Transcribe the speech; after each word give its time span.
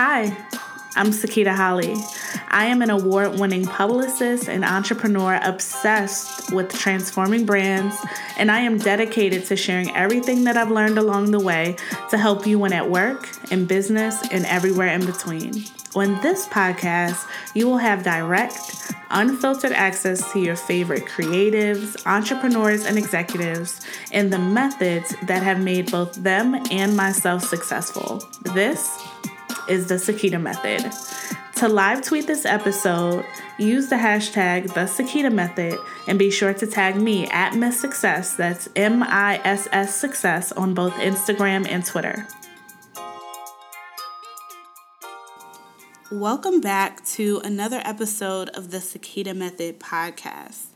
Hi, 0.00 0.26
I'm 0.94 1.08
Sakita 1.08 1.52
Holley. 1.52 1.96
I 2.50 2.66
am 2.66 2.82
an 2.82 2.90
award 2.90 3.40
winning 3.40 3.66
publicist 3.66 4.48
and 4.48 4.64
entrepreneur 4.64 5.40
obsessed 5.42 6.52
with 6.52 6.72
transforming 6.72 7.44
brands, 7.44 7.96
and 8.36 8.48
I 8.48 8.60
am 8.60 8.78
dedicated 8.78 9.46
to 9.46 9.56
sharing 9.56 9.90
everything 9.96 10.44
that 10.44 10.56
I've 10.56 10.70
learned 10.70 10.98
along 10.98 11.32
the 11.32 11.40
way 11.40 11.74
to 12.10 12.16
help 12.16 12.46
you 12.46 12.60
win 12.60 12.72
at 12.72 12.88
work, 12.88 13.28
in 13.50 13.66
business, 13.66 14.22
and 14.30 14.46
everywhere 14.46 14.94
in 14.94 15.04
between. 15.04 15.64
On 15.96 16.20
this 16.22 16.46
podcast, 16.46 17.26
you 17.54 17.66
will 17.66 17.78
have 17.78 18.04
direct, 18.04 18.92
unfiltered 19.10 19.72
access 19.72 20.32
to 20.32 20.38
your 20.38 20.54
favorite 20.54 21.06
creatives, 21.06 22.00
entrepreneurs, 22.06 22.86
and 22.86 22.96
executives, 22.98 23.80
and 24.12 24.32
the 24.32 24.38
methods 24.38 25.12
that 25.24 25.42
have 25.42 25.60
made 25.60 25.90
both 25.90 26.14
them 26.22 26.54
and 26.70 26.96
myself 26.96 27.42
successful. 27.42 28.22
This 28.54 28.96
is 29.68 29.86
the 29.86 29.94
Sakita 29.94 30.40
Method. 30.40 30.90
To 31.56 31.68
live 31.68 32.02
tweet 32.02 32.26
this 32.26 32.44
episode, 32.44 33.24
use 33.58 33.88
the 33.88 33.96
hashtag 33.96 34.72
the 34.74 34.86
Sakita 34.86 35.32
Method 35.32 35.76
and 36.06 36.18
be 36.18 36.30
sure 36.30 36.54
to 36.54 36.66
tag 36.66 36.96
me 36.96 37.26
at 37.28 37.54
Miss 37.54 37.80
Success. 37.80 38.36
That's 38.36 38.68
M 38.76 39.02
I 39.02 39.40
S 39.44 39.66
S 39.72 39.94
Success 39.94 40.52
on 40.52 40.72
both 40.74 40.92
Instagram 40.94 41.66
and 41.68 41.84
Twitter. 41.84 42.26
Welcome 46.10 46.60
back 46.62 47.04
to 47.06 47.42
another 47.44 47.82
episode 47.84 48.48
of 48.50 48.70
the 48.70 48.78
Sakita 48.78 49.36
Method 49.36 49.78
podcast. 49.80 50.68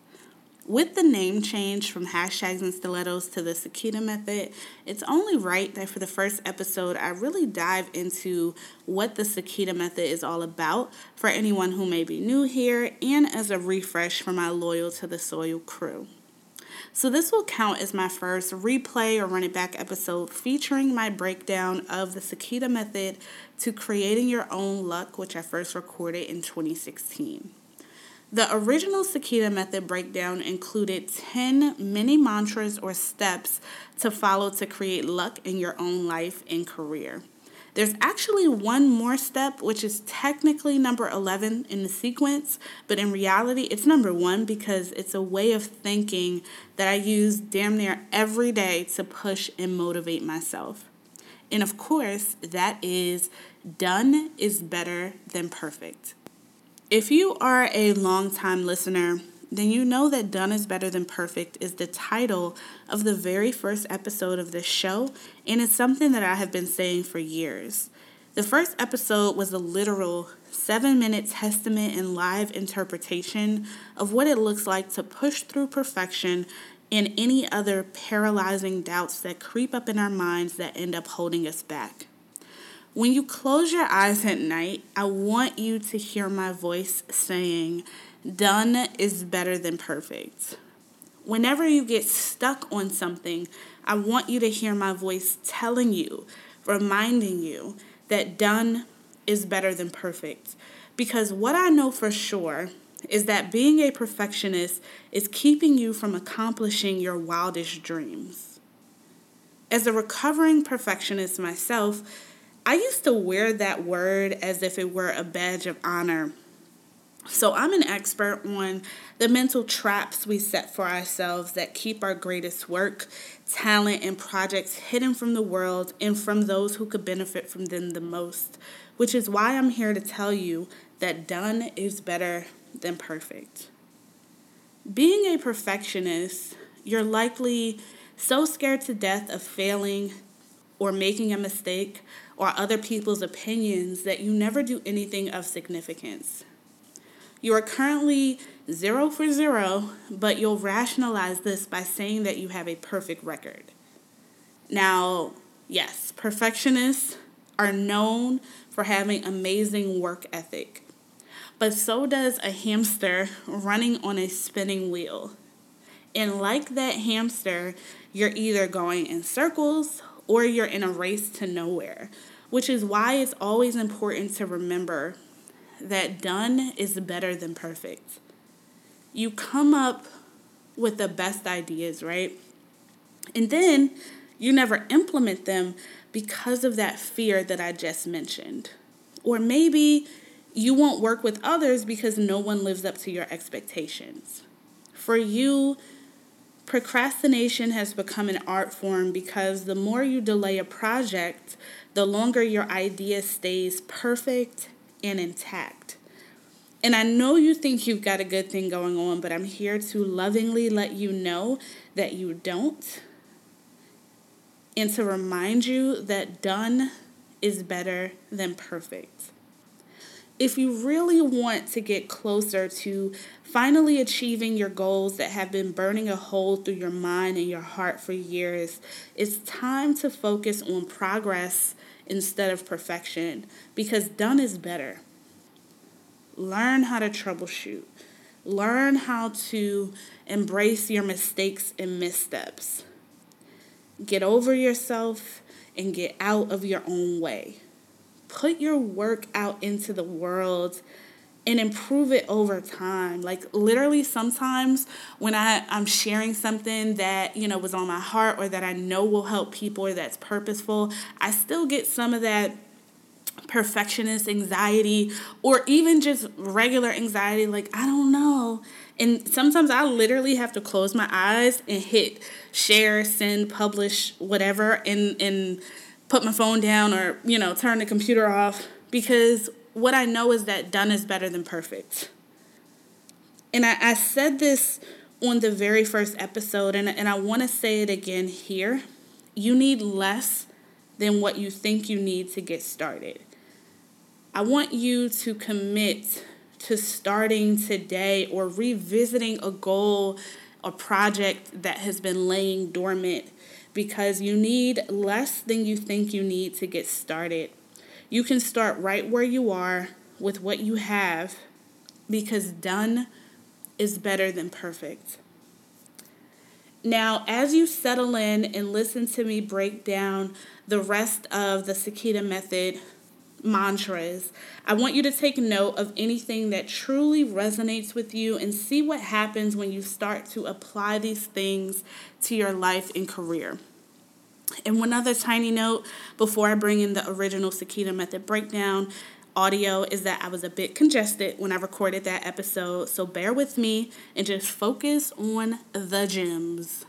With 0.66 0.94
the 0.94 1.02
name 1.02 1.42
change 1.42 1.90
from 1.90 2.06
hashtags 2.06 2.62
and 2.62 2.72
stilettos 2.72 3.28
to 3.30 3.42
the 3.42 3.50
Sakita 3.50 4.00
method, 4.00 4.52
it's 4.86 5.02
only 5.08 5.36
right 5.36 5.74
that 5.74 5.88
for 5.88 5.98
the 5.98 6.06
first 6.06 6.40
episode, 6.46 6.96
I 6.96 7.08
really 7.08 7.46
dive 7.46 7.90
into 7.92 8.54
what 8.86 9.16
the 9.16 9.24
Sakita 9.24 9.74
method 9.74 10.08
is 10.08 10.22
all 10.22 10.40
about 10.40 10.92
for 11.16 11.28
anyone 11.28 11.72
who 11.72 11.84
may 11.84 12.04
be 12.04 12.20
new 12.20 12.44
here 12.44 12.92
and 13.02 13.26
as 13.34 13.50
a 13.50 13.58
refresh 13.58 14.22
for 14.22 14.32
my 14.32 14.50
loyal 14.50 14.92
to 14.92 15.08
the 15.08 15.18
soil 15.18 15.58
crew. 15.58 16.06
So, 16.92 17.10
this 17.10 17.32
will 17.32 17.44
count 17.44 17.80
as 17.80 17.92
my 17.92 18.08
first 18.08 18.52
replay 18.52 19.20
or 19.20 19.26
run 19.26 19.42
it 19.42 19.52
back 19.52 19.78
episode 19.80 20.30
featuring 20.30 20.94
my 20.94 21.10
breakdown 21.10 21.84
of 21.90 22.14
the 22.14 22.20
Sakita 22.20 22.70
method 22.70 23.18
to 23.58 23.72
creating 23.72 24.28
your 24.28 24.46
own 24.52 24.86
luck, 24.86 25.18
which 25.18 25.34
I 25.34 25.42
first 25.42 25.74
recorded 25.74 26.30
in 26.30 26.40
2016. 26.40 27.52
The 28.34 28.48
original 28.50 29.04
Sakita 29.04 29.52
method 29.52 29.86
breakdown 29.86 30.40
included 30.40 31.06
10 31.06 31.74
mini 31.78 32.16
mantras 32.16 32.78
or 32.78 32.94
steps 32.94 33.60
to 33.98 34.10
follow 34.10 34.48
to 34.48 34.64
create 34.64 35.04
luck 35.04 35.38
in 35.44 35.58
your 35.58 35.78
own 35.78 36.08
life 36.08 36.42
and 36.48 36.66
career. 36.66 37.22
There's 37.74 37.92
actually 38.00 38.48
one 38.48 38.88
more 38.88 39.18
step, 39.18 39.60
which 39.60 39.84
is 39.84 40.00
technically 40.00 40.78
number 40.78 41.10
11 41.10 41.66
in 41.68 41.82
the 41.82 41.90
sequence, 41.90 42.58
but 42.86 42.98
in 42.98 43.12
reality, 43.12 43.64
it's 43.64 43.84
number 43.84 44.14
one 44.14 44.46
because 44.46 44.92
it's 44.92 45.14
a 45.14 45.20
way 45.20 45.52
of 45.52 45.64
thinking 45.64 46.40
that 46.76 46.88
I 46.88 46.94
use 46.94 47.38
damn 47.38 47.76
near 47.76 48.06
every 48.12 48.50
day 48.50 48.84
to 48.94 49.04
push 49.04 49.50
and 49.58 49.76
motivate 49.76 50.22
myself. 50.22 50.88
And 51.50 51.62
of 51.62 51.76
course, 51.76 52.36
that 52.40 52.78
is 52.80 53.28
done 53.76 54.30
is 54.38 54.62
better 54.62 55.12
than 55.26 55.50
perfect. 55.50 56.14
If 56.92 57.10
you 57.10 57.36
are 57.40 57.70
a 57.72 57.94
long-time 57.94 58.66
listener, 58.66 59.18
then 59.50 59.70
you 59.70 59.82
know 59.82 60.10
that 60.10 60.30
Done 60.30 60.52
is 60.52 60.66
Better 60.66 60.90
Than 60.90 61.06
Perfect 61.06 61.56
is 61.58 61.76
the 61.76 61.86
title 61.86 62.54
of 62.86 63.02
the 63.02 63.14
very 63.14 63.50
first 63.50 63.86
episode 63.88 64.38
of 64.38 64.52
this 64.52 64.66
show, 64.66 65.10
and 65.46 65.62
it's 65.62 65.74
something 65.74 66.12
that 66.12 66.22
I 66.22 66.34
have 66.34 66.52
been 66.52 66.66
saying 66.66 67.04
for 67.04 67.18
years. 67.18 67.88
The 68.34 68.42
first 68.42 68.76
episode 68.78 69.38
was 69.38 69.54
a 69.54 69.58
literal 69.58 70.28
seven 70.50 70.98
minute 70.98 71.30
testament 71.30 71.96
and 71.96 72.14
live 72.14 72.54
interpretation 72.54 73.66
of 73.96 74.12
what 74.12 74.26
it 74.26 74.36
looks 74.36 74.66
like 74.66 74.90
to 74.90 75.02
push 75.02 75.44
through 75.44 75.68
perfection 75.68 76.44
and 76.90 77.14
any 77.16 77.50
other 77.50 77.84
paralyzing 77.84 78.82
doubts 78.82 79.18
that 79.20 79.40
creep 79.40 79.74
up 79.74 79.88
in 79.88 79.98
our 79.98 80.10
minds 80.10 80.58
that 80.58 80.76
end 80.76 80.94
up 80.94 81.06
holding 81.06 81.46
us 81.46 81.62
back. 81.62 82.06
When 82.94 83.14
you 83.14 83.22
close 83.22 83.72
your 83.72 83.86
eyes 83.86 84.22
at 84.26 84.38
night, 84.38 84.84
I 84.94 85.04
want 85.04 85.58
you 85.58 85.78
to 85.78 85.96
hear 85.96 86.28
my 86.28 86.52
voice 86.52 87.02
saying, 87.10 87.84
Done 88.36 88.86
is 88.98 89.24
better 89.24 89.56
than 89.56 89.78
perfect. 89.78 90.58
Whenever 91.24 91.66
you 91.66 91.86
get 91.86 92.04
stuck 92.04 92.70
on 92.70 92.90
something, 92.90 93.48
I 93.86 93.94
want 93.94 94.28
you 94.28 94.40
to 94.40 94.50
hear 94.50 94.74
my 94.74 94.92
voice 94.92 95.38
telling 95.42 95.94
you, 95.94 96.26
reminding 96.66 97.42
you 97.42 97.76
that 98.08 98.36
done 98.36 98.84
is 99.26 99.46
better 99.46 99.74
than 99.74 99.88
perfect. 99.88 100.54
Because 100.94 101.32
what 101.32 101.54
I 101.54 101.70
know 101.70 101.90
for 101.90 102.10
sure 102.10 102.68
is 103.08 103.24
that 103.24 103.50
being 103.50 103.80
a 103.80 103.90
perfectionist 103.90 104.82
is 105.10 105.28
keeping 105.28 105.78
you 105.78 105.94
from 105.94 106.14
accomplishing 106.14 106.98
your 106.98 107.16
wildest 107.16 107.82
dreams. 107.82 108.60
As 109.70 109.86
a 109.86 109.92
recovering 109.92 110.62
perfectionist 110.62 111.38
myself, 111.38 112.02
I 112.64 112.74
used 112.74 113.04
to 113.04 113.12
wear 113.12 113.52
that 113.52 113.84
word 113.84 114.32
as 114.32 114.62
if 114.62 114.78
it 114.78 114.92
were 114.92 115.10
a 115.10 115.24
badge 115.24 115.66
of 115.66 115.76
honor. 115.82 116.32
So 117.26 117.54
I'm 117.54 117.72
an 117.72 117.84
expert 117.84 118.44
on 118.44 118.82
the 119.18 119.28
mental 119.28 119.62
traps 119.62 120.26
we 120.26 120.38
set 120.38 120.74
for 120.74 120.86
ourselves 120.86 121.52
that 121.52 121.74
keep 121.74 122.02
our 122.02 122.14
greatest 122.14 122.68
work, 122.68 123.06
talent, 123.48 124.02
and 124.02 124.18
projects 124.18 124.74
hidden 124.76 125.14
from 125.14 125.34
the 125.34 125.42
world 125.42 125.92
and 126.00 126.18
from 126.18 126.42
those 126.42 126.76
who 126.76 126.86
could 126.86 127.04
benefit 127.04 127.48
from 127.48 127.66
them 127.66 127.90
the 127.90 128.00
most, 128.00 128.58
which 128.96 129.14
is 129.14 129.30
why 129.30 129.56
I'm 129.56 129.70
here 129.70 129.94
to 129.94 130.00
tell 130.00 130.32
you 130.32 130.68
that 130.98 131.28
done 131.28 131.70
is 131.76 132.00
better 132.00 132.46
than 132.78 132.96
perfect. 132.96 133.68
Being 134.92 135.32
a 135.32 135.38
perfectionist, 135.38 136.56
you're 136.82 137.04
likely 137.04 137.78
so 138.16 138.44
scared 138.44 138.80
to 138.82 138.94
death 138.94 139.30
of 139.30 139.42
failing 139.42 140.12
or 140.80 140.90
making 140.90 141.32
a 141.32 141.38
mistake 141.38 142.02
or 142.42 142.52
other 142.56 142.76
people's 142.76 143.22
opinions 143.22 144.02
that 144.02 144.18
you 144.18 144.32
never 144.32 144.64
do 144.64 144.82
anything 144.84 145.30
of 145.30 145.46
significance. 145.46 146.42
You 147.40 147.54
are 147.54 147.62
currently 147.62 148.40
zero 148.68 149.10
for 149.10 149.30
zero, 149.30 149.90
but 150.10 150.40
you'll 150.40 150.58
rationalize 150.58 151.42
this 151.42 151.66
by 151.66 151.84
saying 151.84 152.24
that 152.24 152.38
you 152.38 152.48
have 152.48 152.66
a 152.66 152.74
perfect 152.74 153.22
record. 153.22 153.62
Now, 154.68 155.34
yes, 155.68 156.12
perfectionists 156.16 157.16
are 157.60 157.72
known 157.72 158.40
for 158.70 158.82
having 158.82 159.24
amazing 159.24 160.00
work 160.00 160.26
ethic, 160.32 160.82
but 161.60 161.72
so 161.72 162.06
does 162.06 162.40
a 162.42 162.50
hamster 162.50 163.28
running 163.46 164.02
on 164.02 164.18
a 164.18 164.26
spinning 164.26 164.90
wheel. 164.90 165.36
And 166.12 166.40
like 166.40 166.70
that 166.70 166.96
hamster, 166.96 167.76
you're 168.12 168.32
either 168.34 168.66
going 168.66 169.06
in 169.06 169.22
circles 169.22 170.02
or 170.26 170.44
you're 170.44 170.66
in 170.66 170.82
a 170.82 170.88
race 170.88 171.28
to 171.30 171.46
nowhere, 171.46 172.10
which 172.52 172.68
is 172.68 172.84
why 172.84 173.14
it's 173.14 173.32
always 173.40 173.74
important 173.74 174.34
to 174.34 174.44
remember 174.44 175.14
that 175.80 176.20
done 176.20 176.74
is 176.76 177.00
better 177.00 177.34
than 177.34 177.54
perfect. 177.54 178.20
You 179.14 179.30
come 179.30 179.72
up 179.72 180.04
with 180.76 180.98
the 180.98 181.08
best 181.08 181.46
ideas, 181.46 182.02
right? 182.02 182.32
And 183.34 183.48
then 183.48 183.92
you 184.38 184.52
never 184.52 184.84
implement 184.90 185.46
them 185.46 185.76
because 186.12 186.62
of 186.62 186.76
that 186.76 186.98
fear 186.98 187.42
that 187.42 187.58
I 187.58 187.72
just 187.72 188.06
mentioned. 188.06 188.72
Or 189.24 189.38
maybe 189.38 190.06
you 190.52 190.74
won't 190.74 191.00
work 191.00 191.24
with 191.24 191.40
others 191.42 191.86
because 191.86 192.18
no 192.18 192.38
one 192.38 192.62
lives 192.62 192.84
up 192.84 192.98
to 192.98 193.10
your 193.10 193.26
expectations. 193.30 194.42
For 194.92 195.16
you, 195.16 195.78
procrastination 196.66 197.70
has 197.70 197.94
become 197.94 198.28
an 198.28 198.40
art 198.46 198.74
form 198.74 199.10
because 199.10 199.64
the 199.64 199.74
more 199.74 200.02
you 200.02 200.20
delay 200.20 200.58
a 200.58 200.64
project, 200.64 201.56
the 201.94 202.06
longer 202.06 202.42
your 202.42 202.64
idea 202.70 203.22
stays 203.22 203.80
perfect 203.82 204.68
and 205.02 205.20
intact. 205.20 205.96
And 206.82 206.96
I 206.96 207.04
know 207.04 207.36
you 207.36 207.54
think 207.54 207.86
you've 207.86 208.02
got 208.02 208.20
a 208.20 208.24
good 208.24 208.50
thing 208.50 208.68
going 208.68 208.96
on, 208.96 209.20
but 209.20 209.30
I'm 209.30 209.44
here 209.44 209.78
to 209.78 210.04
lovingly 210.04 210.68
let 210.68 210.92
you 210.92 211.12
know 211.12 211.58
that 211.94 212.14
you 212.14 212.34
don't. 212.34 213.02
And 214.76 214.92
to 214.94 215.04
remind 215.04 215.66
you 215.66 216.00
that 216.02 216.42
done 216.42 216.90
is 217.40 217.62
better 217.62 218.12
than 218.30 218.54
perfect. 218.54 219.30
If 220.38 220.58
you 220.58 220.84
really 220.84 221.20
want 221.20 221.68
to 221.68 221.80
get 221.80 222.08
closer 222.08 222.66
to 222.68 223.12
finally 223.44 224.00
achieving 224.00 224.56
your 224.56 224.70
goals 224.70 225.18
that 225.18 225.30
have 225.30 225.52
been 225.52 225.70
burning 225.70 226.08
a 226.08 226.16
hole 226.16 226.56
through 226.56 226.74
your 226.74 226.90
mind 226.90 227.36
and 227.36 227.46
your 227.46 227.60
heart 227.60 228.00
for 228.00 228.12
years, 228.12 228.80
it's 229.14 229.36
time 229.38 229.94
to 229.98 230.10
focus 230.10 230.62
on 230.62 230.86
progress 230.86 231.76
instead 232.06 232.50
of 232.52 232.66
perfection 232.66 233.46
because 233.74 234.08
done 234.08 234.40
is 234.40 234.58
better. 234.58 235.00
Learn 236.36 236.84
how 236.84 236.98
to 236.98 237.10
troubleshoot. 237.10 237.84
Learn 238.44 238.96
how 238.96 239.28
to 239.28 239.92
embrace 240.26 240.90
your 240.90 241.04
mistakes 241.04 241.74
and 241.78 242.00
missteps. 242.00 242.84
Get 244.04 244.22
over 244.22 244.54
yourself 244.54 245.42
and 245.76 245.94
get 245.94 246.16
out 246.20 246.50
of 246.50 246.64
your 246.64 246.82
own 246.86 247.20
way. 247.20 247.56
put 248.32 248.60
your 248.60 248.78
work 248.78 249.26
out 249.34 249.62
into 249.62 249.92
the 249.92 250.02
world 250.02 250.80
and 251.46 251.58
improve 251.58 252.12
it 252.12 252.24
over 252.28 252.60
time. 252.60 253.20
Like 253.20 253.52
literally 253.52 254.04
sometimes 254.04 254.86
when 255.18 255.34
I, 255.34 255.64
I'm 255.68 255.86
sharing 255.86 256.34
something 256.34 256.94
that, 256.94 257.36
you 257.36 257.48
know, 257.48 257.58
was 257.58 257.74
on 257.74 257.88
my 257.88 257.98
heart 257.98 258.38
or 258.38 258.48
that 258.48 258.62
I 258.62 258.72
know 258.72 259.04
will 259.04 259.24
help 259.24 259.52
people 259.52 259.86
or 259.86 259.94
that's 259.94 260.16
purposeful, 260.18 260.92
I 261.20 261.30
still 261.30 261.66
get 261.66 261.86
some 261.86 262.14
of 262.14 262.22
that 262.22 262.56
perfectionist 263.48 264.28
anxiety 264.28 265.10
or 265.42 265.62
even 265.66 266.00
just 266.00 266.26
regular 266.36 266.90
anxiety 266.90 267.46
like 267.46 267.68
I 267.74 267.86
don't 267.86 268.12
know. 268.12 268.62
And 269.00 269.26
sometimes 269.28 269.70
I 269.70 269.84
literally 269.84 270.36
have 270.36 270.52
to 270.52 270.60
close 270.60 270.94
my 270.94 271.08
eyes 271.10 271.62
and 271.66 271.82
hit 271.82 272.22
share, 272.52 273.04
send, 273.04 273.50
publish, 273.50 274.14
whatever 274.18 274.74
and 274.86 275.20
and 275.20 275.60
put 276.08 276.24
my 276.24 276.32
phone 276.32 276.60
down 276.60 276.92
or, 276.92 277.18
you 277.24 277.38
know, 277.38 277.54
turn 277.54 277.78
the 277.78 277.86
computer 277.86 278.28
off 278.28 278.68
because 278.90 279.48
what 279.74 279.94
I 279.94 280.04
know 280.04 280.32
is 280.32 280.44
that 280.44 280.70
done 280.70 280.90
is 280.90 281.04
better 281.04 281.28
than 281.28 281.44
perfect. 281.44 282.10
And 283.52 283.66
I, 283.66 283.76
I 283.80 283.94
said 283.94 284.38
this 284.38 284.80
on 285.22 285.40
the 285.40 285.50
very 285.50 285.84
first 285.84 286.16
episode, 286.18 286.74
and, 286.74 286.88
and 286.88 287.08
I 287.08 287.18
want 287.18 287.42
to 287.42 287.48
say 287.48 287.82
it 287.82 287.90
again 287.90 288.28
here. 288.28 288.82
You 289.34 289.54
need 289.54 289.80
less 289.80 290.46
than 290.98 291.20
what 291.20 291.38
you 291.38 291.50
think 291.50 291.88
you 291.88 292.00
need 292.00 292.32
to 292.32 292.40
get 292.40 292.62
started. 292.62 293.20
I 294.34 294.42
want 294.42 294.72
you 294.72 295.08
to 295.08 295.34
commit 295.34 296.24
to 296.60 296.76
starting 296.76 297.56
today 297.56 298.26
or 298.26 298.48
revisiting 298.48 299.38
a 299.42 299.50
goal, 299.50 300.18
a 300.62 300.70
project 300.70 301.62
that 301.62 301.78
has 301.78 302.00
been 302.00 302.28
laying 302.28 302.70
dormant 302.70 303.30
because 303.74 304.20
you 304.20 304.36
need 304.36 304.80
less 304.88 305.40
than 305.40 305.66
you 305.66 305.76
think 305.76 306.14
you 306.14 306.22
need 306.22 306.54
to 306.54 306.66
get 306.66 306.86
started. 306.86 307.50
You 308.12 308.24
can 308.24 308.40
start 308.40 308.78
right 308.78 309.08
where 309.08 309.22
you 309.22 309.50
are 309.50 309.88
with 310.20 310.42
what 310.42 310.58
you 310.58 310.74
have 310.74 311.34
because 312.10 312.50
done 312.50 313.06
is 313.78 313.96
better 313.96 314.30
than 314.30 314.50
perfect. 314.50 315.16
Now, 316.84 317.24
as 317.26 317.54
you 317.54 317.66
settle 317.66 318.14
in 318.14 318.44
and 318.44 318.70
listen 318.70 319.06
to 319.06 319.24
me 319.24 319.40
break 319.40 319.82
down 319.82 320.34
the 320.68 320.78
rest 320.78 321.26
of 321.28 321.64
the 321.64 321.72
Sakita 321.72 322.22
method 322.22 322.80
mantras, 323.42 324.30
I 324.66 324.74
want 324.74 324.94
you 324.94 325.02
to 325.04 325.10
take 325.10 325.38
note 325.38 325.78
of 325.78 325.94
anything 325.96 326.50
that 326.50 326.68
truly 326.68 327.24
resonates 327.24 327.94
with 327.94 328.12
you 328.12 328.36
and 328.36 328.52
see 328.52 328.82
what 328.82 329.00
happens 329.00 329.56
when 329.56 329.72
you 329.72 329.80
start 329.80 330.26
to 330.32 330.44
apply 330.44 330.98
these 330.98 331.24
things 331.24 331.82
to 332.24 332.36
your 332.36 332.52
life 332.52 332.94
and 332.94 333.08
career. 333.08 333.58
And 334.64 334.78
one 334.78 334.92
other 334.92 335.14
tiny 335.14 335.50
note 335.50 335.86
before 336.16 336.48
I 336.48 336.54
bring 336.54 336.80
in 336.80 336.92
the 336.92 337.08
original 337.08 337.50
Sakita 337.50 337.94
method 337.94 338.26
breakdown 338.26 338.88
audio 339.34 339.82
is 339.84 340.02
that 340.02 340.22
I 340.22 340.28
was 340.28 340.44
a 340.44 340.50
bit 340.50 340.74
congested 340.74 341.36
when 341.38 341.52
I 341.52 341.56
recorded 341.56 342.04
that 342.04 342.26
episode, 342.26 342.88
so 342.88 343.06
bear 343.06 343.32
with 343.32 343.56
me 343.56 343.90
and 344.14 344.26
just 344.26 344.48
focus 344.48 345.12
on 345.12 345.58
the 345.72 346.06
gems. 346.06 346.84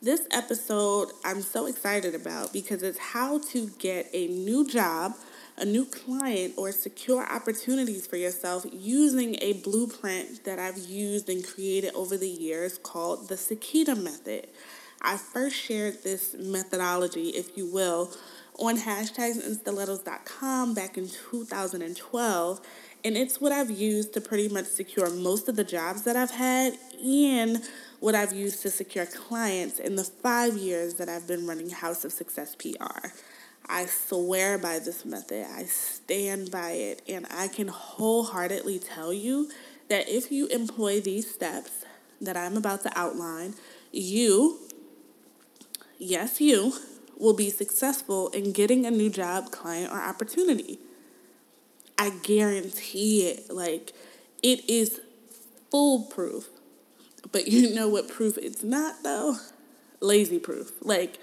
This 0.00 0.26
episode 0.30 1.12
I'm 1.24 1.40
so 1.40 1.66
excited 1.66 2.14
about 2.14 2.52
because 2.52 2.82
it's 2.82 2.98
how 2.98 3.38
to 3.50 3.70
get 3.78 4.08
a 4.12 4.26
new 4.28 4.68
job, 4.68 5.14
a 5.56 5.64
new 5.64 5.86
client, 5.86 6.54
or 6.56 6.72
secure 6.72 7.24
opportunities 7.24 8.06
for 8.06 8.16
yourself 8.16 8.66
using 8.70 9.36
a 9.40 9.54
blueprint 9.54 10.44
that 10.44 10.58
I've 10.58 10.78
used 10.78 11.28
and 11.28 11.42
created 11.46 11.94
over 11.94 12.16
the 12.16 12.28
years 12.28 12.76
called 12.76 13.28
the 13.28 13.36
Sakita 13.36 13.96
method. 13.96 14.48
I 15.04 15.18
first 15.18 15.54
shared 15.54 16.02
this 16.02 16.34
methodology, 16.38 17.28
if 17.28 17.58
you 17.58 17.70
will, 17.70 18.10
on 18.58 18.78
hashtags 18.78 19.44
and 19.44 19.54
stilettos.com 19.54 20.72
back 20.72 20.96
in 20.96 21.10
2012. 21.30 22.60
And 23.04 23.16
it's 23.18 23.38
what 23.38 23.52
I've 23.52 23.70
used 23.70 24.14
to 24.14 24.22
pretty 24.22 24.48
much 24.48 24.64
secure 24.64 25.10
most 25.10 25.46
of 25.50 25.56
the 25.56 25.64
jobs 25.64 26.04
that 26.04 26.16
I've 26.16 26.30
had 26.30 26.78
and 27.04 27.62
what 28.00 28.14
I've 28.14 28.32
used 28.32 28.62
to 28.62 28.70
secure 28.70 29.04
clients 29.04 29.78
in 29.78 29.96
the 29.96 30.04
five 30.04 30.56
years 30.56 30.94
that 30.94 31.10
I've 31.10 31.28
been 31.28 31.46
running 31.46 31.68
House 31.68 32.06
of 32.06 32.12
Success 32.12 32.54
PR. 32.54 33.08
I 33.68 33.84
swear 33.84 34.56
by 34.56 34.78
this 34.78 35.04
method, 35.04 35.46
I 35.54 35.64
stand 35.64 36.50
by 36.50 36.72
it, 36.72 37.02
and 37.06 37.26
I 37.30 37.48
can 37.48 37.68
wholeheartedly 37.68 38.78
tell 38.78 39.12
you 39.12 39.50
that 39.88 40.08
if 40.08 40.32
you 40.32 40.46
employ 40.46 41.00
these 41.00 41.30
steps 41.30 41.84
that 42.22 42.36
I'm 42.36 42.56
about 42.56 42.82
to 42.82 42.98
outline, 42.98 43.54
you 43.92 44.58
yes, 45.98 46.40
you 46.40 46.74
will 47.18 47.34
be 47.34 47.50
successful 47.50 48.28
in 48.30 48.52
getting 48.52 48.86
a 48.86 48.90
new 48.90 49.10
job, 49.10 49.50
client, 49.50 49.92
or 49.92 50.00
opportunity. 50.00 50.78
I 51.98 52.10
guarantee 52.22 53.28
it. 53.28 53.50
Like, 53.50 53.92
it 54.42 54.68
is 54.68 55.00
foolproof. 55.70 56.48
But 57.32 57.48
you 57.48 57.74
know 57.74 57.88
what 57.88 58.08
proof 58.08 58.36
it's 58.38 58.62
not, 58.62 59.02
though? 59.02 59.36
Lazy 60.00 60.38
proof. 60.38 60.72
Like, 60.82 61.18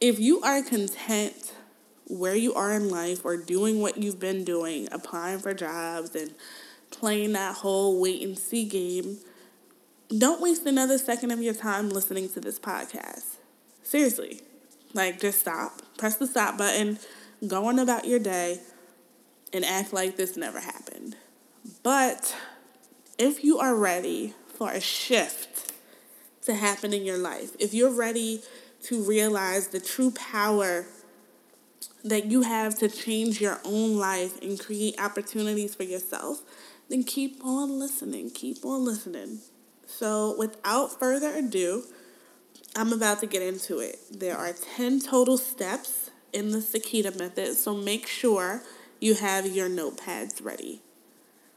if 0.00 0.18
you 0.18 0.40
are 0.42 0.62
content 0.62 1.52
where 2.06 2.34
you 2.34 2.54
are 2.54 2.72
in 2.72 2.90
life 2.90 3.24
or 3.24 3.36
doing 3.36 3.80
what 3.80 3.96
you've 3.96 4.20
been 4.20 4.44
doing, 4.44 4.88
applying 4.92 5.38
for 5.38 5.54
jobs 5.54 6.14
and 6.14 6.34
playing 6.90 7.32
that 7.32 7.56
whole 7.56 8.00
wait 8.00 8.22
and 8.22 8.38
see 8.38 8.64
game, 8.64 9.18
don't 10.16 10.40
waste 10.40 10.66
another 10.66 10.98
second 10.98 11.30
of 11.30 11.40
your 11.40 11.54
time 11.54 11.88
listening 11.88 12.28
to 12.28 12.40
this 12.40 12.58
podcast. 12.58 13.33
Seriously. 13.84 14.40
Like, 14.94 15.20
just 15.20 15.40
stop. 15.40 15.82
Press 15.98 16.16
the 16.16 16.26
stop 16.26 16.58
button, 16.58 16.98
go 17.46 17.66
on 17.66 17.78
about 17.78 18.06
your 18.06 18.18
day, 18.18 18.60
and 19.52 19.64
act 19.64 19.92
like 19.92 20.16
this 20.16 20.36
never 20.36 20.58
happened. 20.60 21.16
But 21.82 22.34
if 23.18 23.44
you 23.44 23.58
are 23.58 23.76
ready 23.76 24.34
for 24.48 24.70
a 24.70 24.80
shift 24.80 25.72
to 26.42 26.54
happen 26.54 26.92
in 26.92 27.04
your 27.04 27.18
life, 27.18 27.50
if 27.60 27.72
you're 27.74 27.94
ready 27.94 28.40
to 28.84 29.02
realize 29.02 29.68
the 29.68 29.80
true 29.80 30.10
power 30.10 30.86
that 32.04 32.26
you 32.26 32.42
have 32.42 32.78
to 32.78 32.88
change 32.88 33.40
your 33.40 33.60
own 33.64 33.96
life 33.96 34.40
and 34.42 34.58
create 34.58 35.00
opportunities 35.00 35.74
for 35.74 35.84
yourself, 35.84 36.42
then 36.88 37.02
keep 37.02 37.42
on 37.44 37.78
listening. 37.78 38.30
Keep 38.30 38.64
on 38.64 38.84
listening. 38.84 39.40
So, 39.86 40.34
without 40.38 40.98
further 40.98 41.34
ado, 41.34 41.84
I'm 42.76 42.92
about 42.92 43.20
to 43.20 43.26
get 43.26 43.42
into 43.42 43.78
it. 43.78 43.98
There 44.10 44.36
are 44.36 44.52
10 44.52 45.00
total 45.00 45.38
steps 45.38 46.10
in 46.32 46.50
the 46.50 46.58
Sakita 46.58 47.16
method, 47.16 47.54
so 47.54 47.74
make 47.74 48.08
sure 48.08 48.62
you 49.00 49.14
have 49.14 49.46
your 49.46 49.68
notepads 49.68 50.44
ready. 50.44 50.82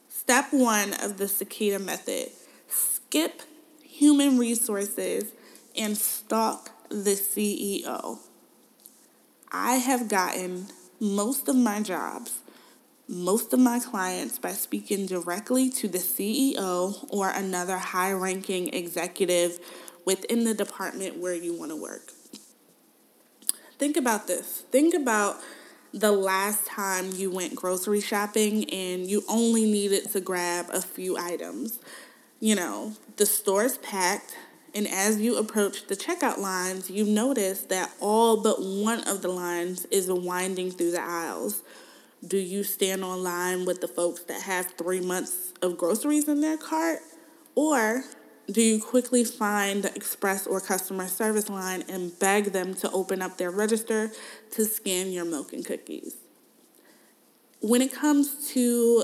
Step 0.08 0.48
one 0.52 0.94
of 0.94 1.18
the 1.18 1.26
Sakita 1.26 1.84
method 1.84 2.30
skip 2.68 3.42
human 3.82 4.38
resources 4.38 5.32
and 5.76 5.98
stalk 5.98 6.70
the 6.90 7.12
CEO. 7.12 8.20
I 9.52 9.76
have 9.76 10.10
gotten 10.10 10.68
most 11.00 11.48
of 11.48 11.56
my 11.56 11.82
jobs, 11.82 12.42
most 13.08 13.54
of 13.54 13.60
my 13.60 13.80
clients 13.80 14.38
by 14.38 14.52
speaking 14.52 15.06
directly 15.06 15.70
to 15.70 15.88
the 15.88 16.00
CEO 16.00 17.08
or 17.10 17.30
another 17.30 17.78
high 17.78 18.12
ranking 18.12 18.74
executive 18.74 19.60
within 20.08 20.46
the 20.46 20.54
department 20.54 21.18
where 21.18 21.36
you 21.36 21.54
want 21.54 21.70
to 21.70 21.76
work. 21.76 22.14
Think 23.78 23.98
about 23.98 24.26
this. 24.26 24.64
Think 24.72 24.94
about 24.94 25.36
the 25.94 26.14
last 26.14 26.66
time 26.66 27.12
you 27.12 27.30
went 27.30 27.56
grocery 27.56 28.00
shopping 28.00 28.70
and 28.70 29.06
you 29.06 29.22
only 29.28 29.66
needed 29.66 30.10
to 30.12 30.22
grab 30.22 30.68
a 30.72 30.82
few 30.82 31.18
items. 31.18 31.80
You 32.40 32.56
know, 32.56 32.94
the 33.18 33.26
store's 33.26 33.80
packed, 33.80 34.38
and 34.74 34.88
as 34.88 35.20
you 35.20 35.38
approach 35.38 35.88
the 35.88 35.96
checkout 35.98 36.38
lines, 36.38 36.90
you 36.90 37.04
notice 37.04 37.64
that 37.64 37.92
all 38.00 38.42
but 38.42 38.62
one 38.62 39.06
of 39.10 39.22
the 39.22 39.28
lines 39.28 39.84
is 39.92 40.10
winding 40.10 40.72
through 40.72 40.92
the 40.92 41.02
aisles. 41.02 41.64
Do 42.26 42.38
you 42.38 42.64
stand 42.64 43.04
on 43.04 43.24
line 43.24 43.66
with 43.66 43.82
the 43.82 43.90
folks 43.90 44.24
that 44.24 44.44
have 44.44 44.68
three 44.68 45.02
months 45.02 45.52
of 45.62 45.78
groceries 45.78 46.30
in 46.30 46.40
their 46.40 46.58
cart? 46.58 47.00
Or 47.56 48.04
do 48.50 48.62
you 48.62 48.82
quickly 48.82 49.26
find 49.26 49.84
the 49.84 49.94
express 49.94 50.48
or 50.48 50.62
customer 50.62 51.08
service 51.08 51.50
line 51.50 51.84
and 51.90 52.18
beg 52.18 52.46
them 52.54 52.74
to 52.76 52.90
open 52.92 53.22
up 53.22 53.38
their 53.38 53.52
register 53.52 54.12
to 54.52 54.66
scan 54.66 55.12
your 55.12 55.26
milk 55.26 55.52
and 55.52 55.66
cookies? 55.66 56.16
When 57.60 57.82
it 57.82 57.92
comes 57.92 58.50
to 58.54 59.04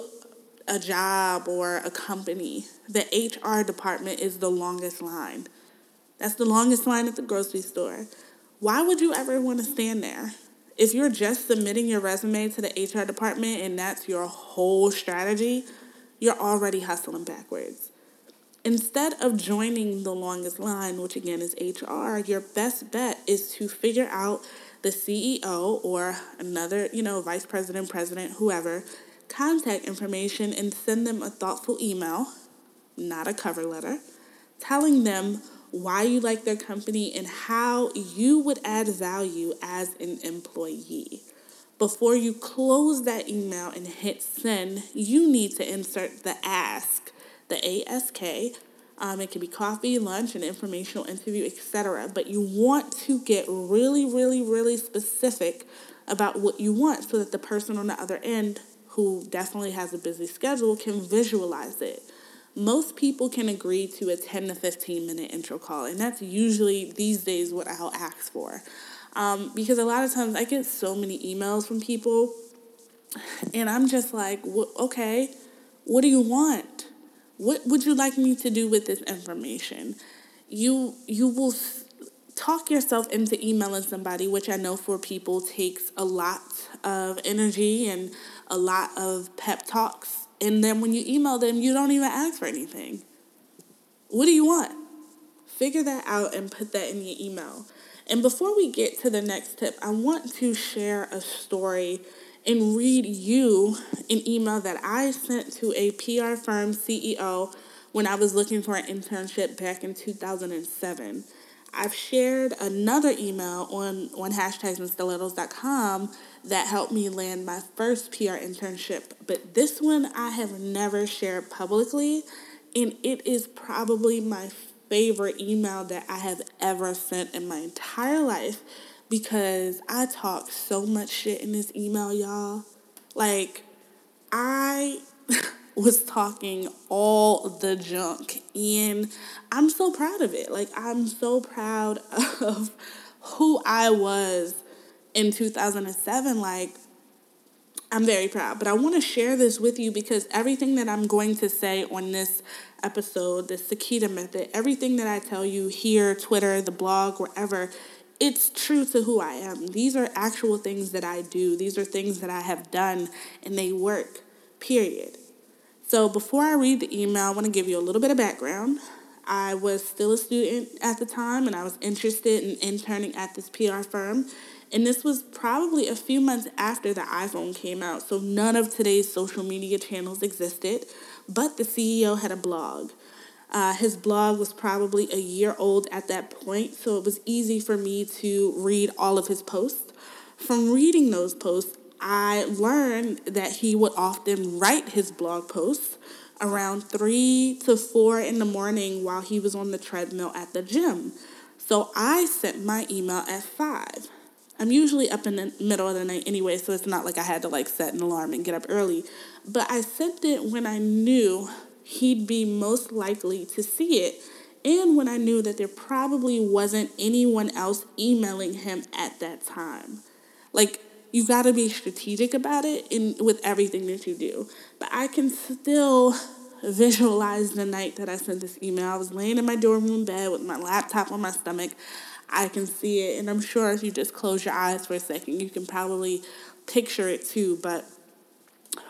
a 0.68 0.80
job 0.80 1.48
or 1.50 1.78
a 1.78 1.92
company, 1.92 2.66
the 2.88 3.04
HR 3.12 3.64
department 3.64 4.22
is 4.22 4.40
the 4.40 4.50
longest 4.50 5.02
line. 5.02 5.48
That's 6.20 6.36
the 6.36 6.46
longest 6.46 6.88
line 6.88 7.08
at 7.08 7.18
the 7.18 7.22
grocery 7.22 7.62
store. 7.62 8.08
Why 8.60 8.82
would 8.82 9.02
you 9.02 9.14
ever 9.14 9.42
want 9.42 9.60
to 9.60 9.66
stand 9.66 10.04
there? 10.04 10.34
If 10.78 10.94
you're 10.94 11.10
just 11.10 11.48
submitting 11.48 11.88
your 11.88 12.00
resume 12.00 12.48
to 12.50 12.62
the 12.62 12.70
HR 12.70 13.06
department 13.06 13.62
and 13.62 13.78
that's 13.78 14.08
your 14.08 14.26
whole 14.26 14.90
strategy, 14.90 15.66
you're 16.20 16.40
already 16.40 16.80
hustling 16.80 17.26
backwards. 17.26 17.90
Instead 18.66 19.14
of 19.22 19.36
joining 19.36 20.04
the 20.04 20.16
longest 20.16 20.58
line, 20.58 21.02
which 21.02 21.18
again 21.18 21.42
is 21.42 21.54
HR, 21.60 22.20
your 22.20 22.40
best 22.40 22.90
bet 22.94 23.20
is 23.28 23.52
to 23.52 23.68
figure 23.68 24.08
out 24.10 24.40
the 24.84 24.90
CEO 24.90 25.84
or 25.84 26.16
another, 26.40 26.88
you 26.94 27.04
know, 27.04 27.22
vice 27.22 27.46
president, 27.46 27.90
president, 27.90 28.32
whoever, 28.34 28.86
contact 29.28 29.84
information 29.84 30.54
and 30.54 30.74
send 30.74 31.06
them 31.06 31.22
a 31.22 31.30
thoughtful 31.30 31.78
email, 31.82 32.28
not 32.96 33.28
a 33.28 33.34
cover 33.34 33.64
letter, 33.66 34.00
telling 34.60 35.04
them 35.04 35.42
why 35.72 36.04
you 36.04 36.22
like 36.22 36.46
their 36.46 36.56
company 36.56 37.14
and 37.14 37.28
how 37.28 37.92
you 37.94 38.40
would 38.40 38.60
add 38.64 38.88
value 38.88 39.54
as 39.62 39.94
an 39.96 40.20
employee. 40.24 41.22
Before 41.80 42.16
you 42.16 42.34
close 42.34 43.04
that 43.04 43.28
email 43.28 43.72
and 43.72 43.88
hit 43.88 44.22
send, 44.22 44.84
you 44.94 45.30
need 45.30 45.58
to 45.58 45.70
insert 45.70 46.24
the 46.24 46.38
ask, 46.46 47.12
the 47.54 47.88
ASK. 47.88 48.60
Um, 48.98 49.22
it 49.22 49.32
can 49.32 49.42
be 49.42 49.48
coffee, 49.48 50.00
lunch, 50.00 50.36
an 50.36 50.44
informational 50.44 51.06
interview, 51.06 51.46
etc. 51.46 52.10
But 52.14 52.28
you 52.28 52.42
want 52.42 52.92
to 53.00 53.20
get 53.22 53.46
really, 53.48 54.06
really, 54.06 54.42
really 54.42 54.78
specific 54.78 55.68
about 56.08 56.40
what 56.40 56.60
you 56.60 56.74
want 56.74 57.10
so 57.10 57.20
that 57.20 57.32
the 57.32 57.40
person 57.40 57.78
on 57.78 57.88
the 57.88 58.00
other 58.00 58.20
end, 58.24 58.62
who 58.90 59.26
definitely 59.30 59.72
has 59.72 59.94
a 59.94 59.98
busy 59.98 60.28
schedule, 60.28 60.76
can 60.76 61.02
visualize 61.02 61.82
it 61.82 62.04
most 62.56 62.96
people 62.96 63.30
can 63.30 63.50
agree 63.50 63.88
to 63.88 64.10
a 64.10 64.16
10 64.16 64.48
to 64.50 64.56
15 64.56 65.08
minute 65.08 65.32
intro 65.34 65.58
call 65.58 65.86
and 65.86 66.00
that's 66.00 66.22
usually 66.22 66.92
these 66.92 67.24
days 67.24 67.52
what 67.54 67.68
i'll 67.68 67.94
ask 67.94 68.32
for 68.32 68.62
um, 69.16 69.52
because 69.56 69.78
a 69.78 69.86
lot 69.86 70.04
of 70.04 70.14
times 70.14 70.36
i 70.36 70.44
get 70.44 70.66
so 70.66 70.96
many 70.96 71.20
emails 71.20 71.68
from 71.68 71.82
people 71.82 72.34
and 73.54 73.70
i'm 73.70 73.88
just 73.88 74.14
like 74.14 74.44
okay 74.80 75.34
what 75.86 76.02
do 76.02 76.08
you 76.08 76.22
want 76.22 76.88
what 77.38 77.62
would 77.66 77.86
you 77.86 77.96
like 77.96 78.18
me 78.18 78.36
to 78.36 78.50
do 78.50 78.68
with 78.68 78.86
this 78.86 79.02
information 79.04 79.96
you 80.50 80.96
you 81.08 81.28
will 81.28 81.54
talk 82.36 82.70
yourself 82.70 83.08
into 83.10 83.44
emailing 83.46 83.84
somebody 83.84 84.28
which 84.28 84.50
i 84.50 84.56
know 84.56 84.76
for 84.76 84.98
people 84.98 85.42
takes 85.42 85.92
a 85.98 86.06
lot 86.06 86.42
of 86.84 87.20
energy 87.26 87.88
and 87.88 88.12
a 88.48 88.58
lot 88.58 88.90
of 88.98 89.36
pep 89.38 89.66
talks 89.66 90.24
and 90.44 90.62
then 90.62 90.82
when 90.82 90.94
you 90.94 91.04
email 91.08 91.40
them, 91.40 91.62
you 91.62 91.74
don't 91.74 91.92
even 91.92 92.10
ask 92.10 92.40
for 92.40 92.46
anything. 92.46 93.04
What 94.10 94.26
do 94.26 94.32
you 94.32 94.46
want? 94.46 94.74
Figure 95.48 95.84
that 95.84 96.04
out 96.06 96.36
and 96.36 96.52
put 96.52 96.74
that 96.74 96.90
in 96.90 97.02
your 97.02 97.16
email. 97.18 97.66
And 98.08 98.22
before 98.22 98.54
we 98.54 98.70
get 98.70 99.00
to 99.02 99.10
the 99.10 99.22
next 99.22 99.60
tip, 99.60 99.78
I 99.82 99.92
want 99.92 100.34
to 100.36 100.54
share 100.54 101.06
a 101.06 101.22
story 101.22 102.02
and 102.46 102.76
read 102.76 103.06
you 103.06 103.78
an 104.10 104.28
email 104.28 104.60
that 104.62 104.80
I 104.84 105.12
sent 105.12 105.54
to 105.54 105.74
a 105.76 105.92
PR 105.92 106.36
firm 106.36 106.74
CEO 106.74 107.54
when 107.92 108.08
I 108.08 108.16
was 108.16 108.36
looking 108.36 108.62
for 108.62 108.76
an 108.76 108.86
internship 108.86 109.58
back 109.58 109.84
in 109.84 109.94
2007. 109.94 111.24
I've 111.76 111.94
shared 111.96 112.54
another 112.60 113.14
email 113.18 113.68
on, 113.72 114.10
on 114.16 114.32
stilettos.com 114.32 116.12
that 116.46 116.68
helped 116.68 116.92
me 116.92 117.10
land 117.10 117.46
my 117.46 117.62
first 117.76 118.12
PR 118.12 118.38
internship. 118.38 119.14
But 119.26 119.56
this 119.56 119.82
one 119.82 120.12
I 120.16 120.32
have 120.32 120.60
never 120.60 121.08
shared 121.08 121.50
publicly, 121.50 122.24
and 122.76 122.96
it 123.02 123.26
is 123.26 123.48
probably 123.48 124.22
my 124.22 124.50
favorite 124.90 125.40
email 125.40 125.84
that 125.86 126.06
I 126.08 126.20
have 126.20 126.42
ever 126.60 126.94
sent 126.94 127.34
in 127.34 127.48
my 127.48 127.58
entire 127.58 128.20
life 128.20 128.62
because 129.14 129.80
I 129.88 130.08
talk 130.08 130.50
so 130.50 130.88
much 130.88 131.12
shit 131.12 131.42
in 131.42 131.52
this 131.52 131.72
email, 131.76 132.12
y'all. 132.12 132.64
Like, 133.14 133.62
I 134.32 135.02
was 135.76 136.04
talking 136.04 136.68
all 136.90 137.48
the 137.48 137.76
junk, 137.76 138.42
and 138.56 139.12
I'm 139.52 139.70
so 139.70 139.92
proud 139.92 140.22
of 140.22 140.34
it. 140.34 140.52
Like, 140.52 140.70
I'm 140.76 141.06
so 141.06 141.42
proud 141.42 142.00
of 142.42 142.72
who 143.22 143.62
I 143.68 143.92
was 143.92 144.56
in 145.14 145.30
2007 145.32 146.42
like 146.42 146.72
I'm 147.94 148.08
very 148.08 148.28
proud, 148.28 148.58
but 148.58 148.68
I 148.68 148.74
want 148.74 148.96
to 148.96 149.02
share 149.02 149.38
this 149.38 149.60
with 149.60 149.78
you 149.78 149.92
because 149.92 150.28
everything 150.32 150.74
that 150.78 150.90
I'm 150.90 151.06
going 151.06 151.36
to 151.36 151.48
say 151.48 151.84
on 151.84 152.12
this 152.12 152.42
episode, 152.82 153.50
the 153.50 153.54
Sakita 153.54 154.10
method, 154.10 154.50
everything 154.52 154.96
that 154.96 155.06
I 155.06 155.20
tell 155.20 155.46
you 155.46 155.68
here, 155.68 156.16
Twitter, 156.16 156.60
the 156.60 156.72
blog, 156.72 157.20
wherever, 157.20 157.70
it's 158.20 158.50
true 158.50 158.86
to 158.86 159.04
who 159.04 159.20
I 159.20 159.34
am. 159.34 159.68
These 159.68 159.96
are 159.96 160.10
actual 160.16 160.58
things 160.58 160.92
that 160.92 161.04
I 161.04 161.22
do. 161.22 161.58
These 161.58 161.78
are 161.78 161.86
things 161.86 162.20
that 162.20 162.30
I 162.30 162.42
have 162.42 162.72
done 162.72 163.10
and 163.44 163.58
they 163.58 163.72
work. 163.72 164.22
Period. 164.60 165.18
So 165.86 166.08
before 166.08 166.44
I 166.44 166.54
read 166.54 166.80
the 166.80 167.02
email, 167.02 167.24
I 167.24 167.32
want 167.32 167.46
to 167.46 167.52
give 167.52 167.68
you 167.68 167.78
a 167.78 167.82
little 167.82 168.02
bit 168.02 168.12
of 168.12 168.18
background. 168.18 168.80
I 169.26 169.54
was 169.56 169.86
still 169.86 170.12
a 170.14 170.18
student 170.18 170.70
at 170.82 171.00
the 171.00 171.06
time 171.06 171.48
and 171.48 171.56
I 171.56 171.64
was 171.64 171.78
interested 171.82 172.44
in 172.44 172.58
interning 172.68 173.16
at 173.16 173.36
this 173.36 173.50
PR 173.50 173.82
firm 173.82 174.26
and 174.74 174.88
this 174.88 175.04
was 175.04 175.22
probably 175.22 175.88
a 175.88 175.96
few 175.96 176.20
months 176.20 176.48
after 176.58 176.96
the 176.96 177.02
iPhone 177.02 177.56
came 177.56 177.84
out, 177.84 178.02
so 178.02 178.18
none 178.18 178.56
of 178.56 178.76
today's 178.76 179.12
social 179.12 179.44
media 179.44 179.78
channels 179.78 180.24
existed, 180.24 180.88
but 181.30 181.58
the 181.58 181.64
CEO 181.64 182.20
had 182.20 182.32
a 182.32 182.36
blog. 182.36 182.92
Uh, 183.54 183.74
his 183.74 183.96
blog 183.96 184.40
was 184.40 184.52
probably 184.52 185.08
a 185.14 185.20
year 185.20 185.56
old 185.60 185.88
at 185.92 186.08
that 186.08 186.32
point, 186.32 186.74
so 186.74 186.98
it 186.98 187.06
was 187.06 187.20
easy 187.26 187.60
for 187.60 187.78
me 187.78 188.04
to 188.04 188.54
read 188.58 188.90
all 188.98 189.20
of 189.20 189.28
his 189.28 189.44
posts. 189.44 189.94
From 190.38 190.74
reading 190.74 191.12
those 191.12 191.36
posts, 191.36 191.78
I 192.02 192.46
learned 192.50 193.20
that 193.26 193.52
he 193.58 193.76
would 193.76 193.94
often 193.96 194.60
write 194.60 194.90
his 194.90 195.12
blog 195.12 195.48
posts 195.48 195.98
around 196.42 196.82
3 196.82 197.60
to 197.64 197.78
4 197.78 198.20
in 198.20 198.40
the 198.40 198.46
morning 198.46 199.04
while 199.04 199.22
he 199.22 199.40
was 199.40 199.54
on 199.54 199.72
the 199.72 199.78
treadmill 199.78 200.32
at 200.36 200.54
the 200.54 200.64
gym. 200.64 201.14
So 201.58 201.92
I 201.96 202.26
sent 202.26 202.66
my 202.66 202.88
email 202.90 203.24
at 203.30 203.44
5. 203.44 203.86
I'm 204.60 204.72
usually 204.72 205.10
up 205.10 205.26
in 205.28 205.36
the 205.36 205.54
middle 205.60 205.88
of 205.88 205.96
the 205.96 206.04
night 206.04 206.24
anyway, 206.26 206.58
so 206.58 206.74
it's 206.74 206.86
not 206.86 207.06
like 207.06 207.18
I 207.18 207.24
had 207.24 207.42
to 207.44 207.48
like 207.48 207.68
set 207.68 207.94
an 207.94 208.02
alarm 208.02 208.34
and 208.34 208.44
get 208.44 208.56
up 208.56 208.66
early. 208.68 209.04
But 209.48 209.72
I 209.72 209.82
sent 209.82 210.26
it 210.26 210.44
when 210.44 210.66
I 210.66 210.80
knew 210.80 211.50
he'd 211.84 212.26
be 212.26 212.46
most 212.46 212.92
likely 212.92 213.46
to 213.46 213.62
see 213.62 214.04
it 214.04 214.16
and 214.66 214.96
when 214.96 215.08
I 215.08 215.18
knew 215.18 215.42
that 215.42 215.58
there 215.58 215.68
probably 215.68 216.40
wasn't 216.40 216.92
anyone 216.98 217.56
else 217.56 217.86
emailing 218.00 218.54
him 218.54 218.84
at 218.98 219.20
that 219.20 219.46
time. 219.46 220.00
Like 220.54 220.80
you 221.12 221.26
got 221.26 221.44
to 221.44 221.54
be 221.54 221.70
strategic 221.70 222.34
about 222.34 222.66
it 222.66 222.88
in 222.90 223.16
with 223.20 223.42
everything 223.44 223.86
that 223.88 224.08
you 224.08 224.16
do. 224.16 224.48
But 224.80 224.90
I 224.92 225.08
can 225.08 225.30
still 225.30 226.16
visualize 226.64 227.52
the 227.52 227.66
night 227.66 227.98
that 227.98 228.08
I 228.08 228.16
sent 228.16 228.40
this 228.40 228.58
email. 228.64 228.88
I 228.88 228.96
was 228.96 229.12
laying 229.12 229.38
in 229.38 229.46
my 229.46 229.56
dorm 229.56 229.86
room 229.86 230.06
bed 230.06 230.32
with 230.32 230.42
my 230.42 230.58
laptop 230.58 231.12
on 231.12 231.20
my 231.20 231.32
stomach. 231.32 231.72
I 232.30 232.48
can 232.48 232.66
see 232.66 233.02
it. 233.02 233.20
And 233.20 233.30
I'm 233.30 233.42
sure 233.42 233.72
if 233.72 233.84
you 233.84 233.92
just 233.92 234.14
close 234.14 234.46
your 234.46 234.54
eyes 234.54 234.88
for 234.88 234.94
a 234.94 235.00
second, 235.00 235.42
you 235.42 235.50
can 235.50 235.66
probably 235.66 236.22
picture 236.68 237.10
it 237.10 237.28
too. 237.28 237.60
But 237.62 237.86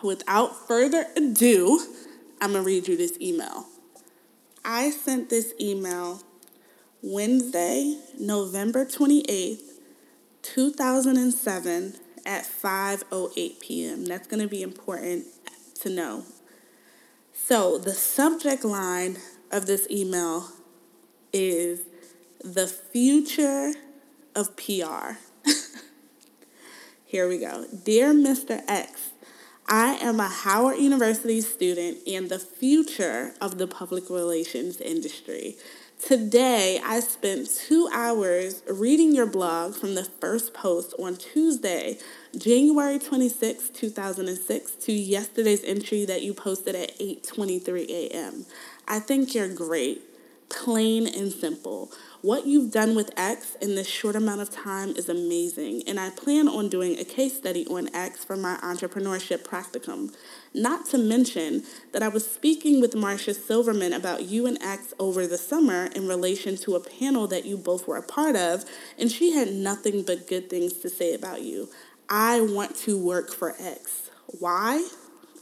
without 0.02 0.68
further 0.68 1.06
ado, 1.16 1.80
I'm 2.40 2.52
going 2.52 2.62
to 2.64 2.66
read 2.66 2.88
you 2.88 2.96
this 2.96 3.18
email. 3.20 3.66
I 4.64 4.90
sent 4.90 5.30
this 5.30 5.52
email 5.60 6.22
Wednesday, 7.02 7.98
November 8.18 8.84
28th, 8.84 9.60
2007 10.42 11.94
at 12.26 12.44
5:08 12.44 13.60
p.m. 13.60 14.04
That's 14.06 14.26
going 14.26 14.42
to 14.42 14.48
be 14.48 14.62
important 14.62 15.26
to 15.80 15.90
know. 15.90 16.24
So, 17.32 17.78
the 17.78 17.92
subject 17.92 18.64
line 18.64 19.18
of 19.50 19.66
this 19.66 19.86
email 19.90 20.48
is 21.32 21.80
the 22.42 22.66
future 22.66 23.74
of 24.34 24.56
PR. 24.56 25.18
Here 27.04 27.28
we 27.28 27.38
go. 27.38 27.66
Dear 27.84 28.12
Mr. 28.12 28.62
X, 28.66 29.10
I 29.66 29.94
am 29.94 30.20
a 30.20 30.28
Howard 30.28 30.78
University 30.78 31.40
student 31.40 32.06
and 32.06 32.28
the 32.28 32.38
future 32.38 33.32
of 33.40 33.56
the 33.56 33.66
public 33.66 34.10
relations 34.10 34.78
industry. 34.80 35.56
Today, 36.06 36.78
I 36.84 37.00
spent 37.00 37.48
two 37.48 37.88
hours 37.94 38.62
reading 38.68 39.14
your 39.14 39.24
blog 39.24 39.74
from 39.74 39.94
the 39.94 40.04
first 40.04 40.52
post 40.52 40.92
on 40.98 41.16
Tuesday, 41.16 41.98
January 42.36 42.98
26, 42.98 43.70
2006, 43.70 44.72
to 44.72 44.92
yesterday's 44.92 45.64
entry 45.64 46.04
that 46.04 46.22
you 46.22 46.34
posted 46.34 46.74
at 46.74 46.98
8:23 46.98 47.88
a.m. 47.88 48.44
I 48.86 48.98
think 48.98 49.34
you're 49.34 49.48
great, 49.48 50.02
plain 50.50 51.06
and 51.06 51.32
simple. 51.32 51.90
What 52.24 52.46
you've 52.46 52.70
done 52.70 52.94
with 52.94 53.10
X 53.18 53.54
in 53.60 53.74
this 53.74 53.86
short 53.86 54.16
amount 54.16 54.40
of 54.40 54.48
time 54.50 54.96
is 54.96 55.10
amazing, 55.10 55.82
and 55.86 56.00
I 56.00 56.08
plan 56.08 56.48
on 56.48 56.70
doing 56.70 56.98
a 56.98 57.04
case 57.04 57.36
study 57.36 57.66
on 57.66 57.94
X 57.94 58.24
for 58.24 58.34
my 58.34 58.56
entrepreneurship 58.62 59.44
practicum. 59.44 60.14
Not 60.54 60.86
to 60.86 60.96
mention 60.96 61.64
that 61.92 62.02
I 62.02 62.08
was 62.08 62.26
speaking 62.26 62.80
with 62.80 62.94
Marcia 62.94 63.34
Silverman 63.34 63.92
about 63.92 64.22
you 64.22 64.46
and 64.46 64.56
X 64.62 64.94
over 64.98 65.26
the 65.26 65.36
summer 65.36 65.90
in 65.94 66.08
relation 66.08 66.56
to 66.56 66.76
a 66.76 66.80
panel 66.80 67.26
that 67.26 67.44
you 67.44 67.58
both 67.58 67.86
were 67.86 67.98
a 67.98 68.02
part 68.02 68.36
of, 68.36 68.64
and 68.98 69.12
she 69.12 69.32
had 69.32 69.52
nothing 69.52 70.02
but 70.02 70.26
good 70.26 70.48
things 70.48 70.72
to 70.78 70.88
say 70.88 71.12
about 71.12 71.42
you. 71.42 71.68
I 72.08 72.40
want 72.40 72.74
to 72.76 72.98
work 72.98 73.34
for 73.34 73.54
X. 73.60 74.08
Why? 74.28 74.88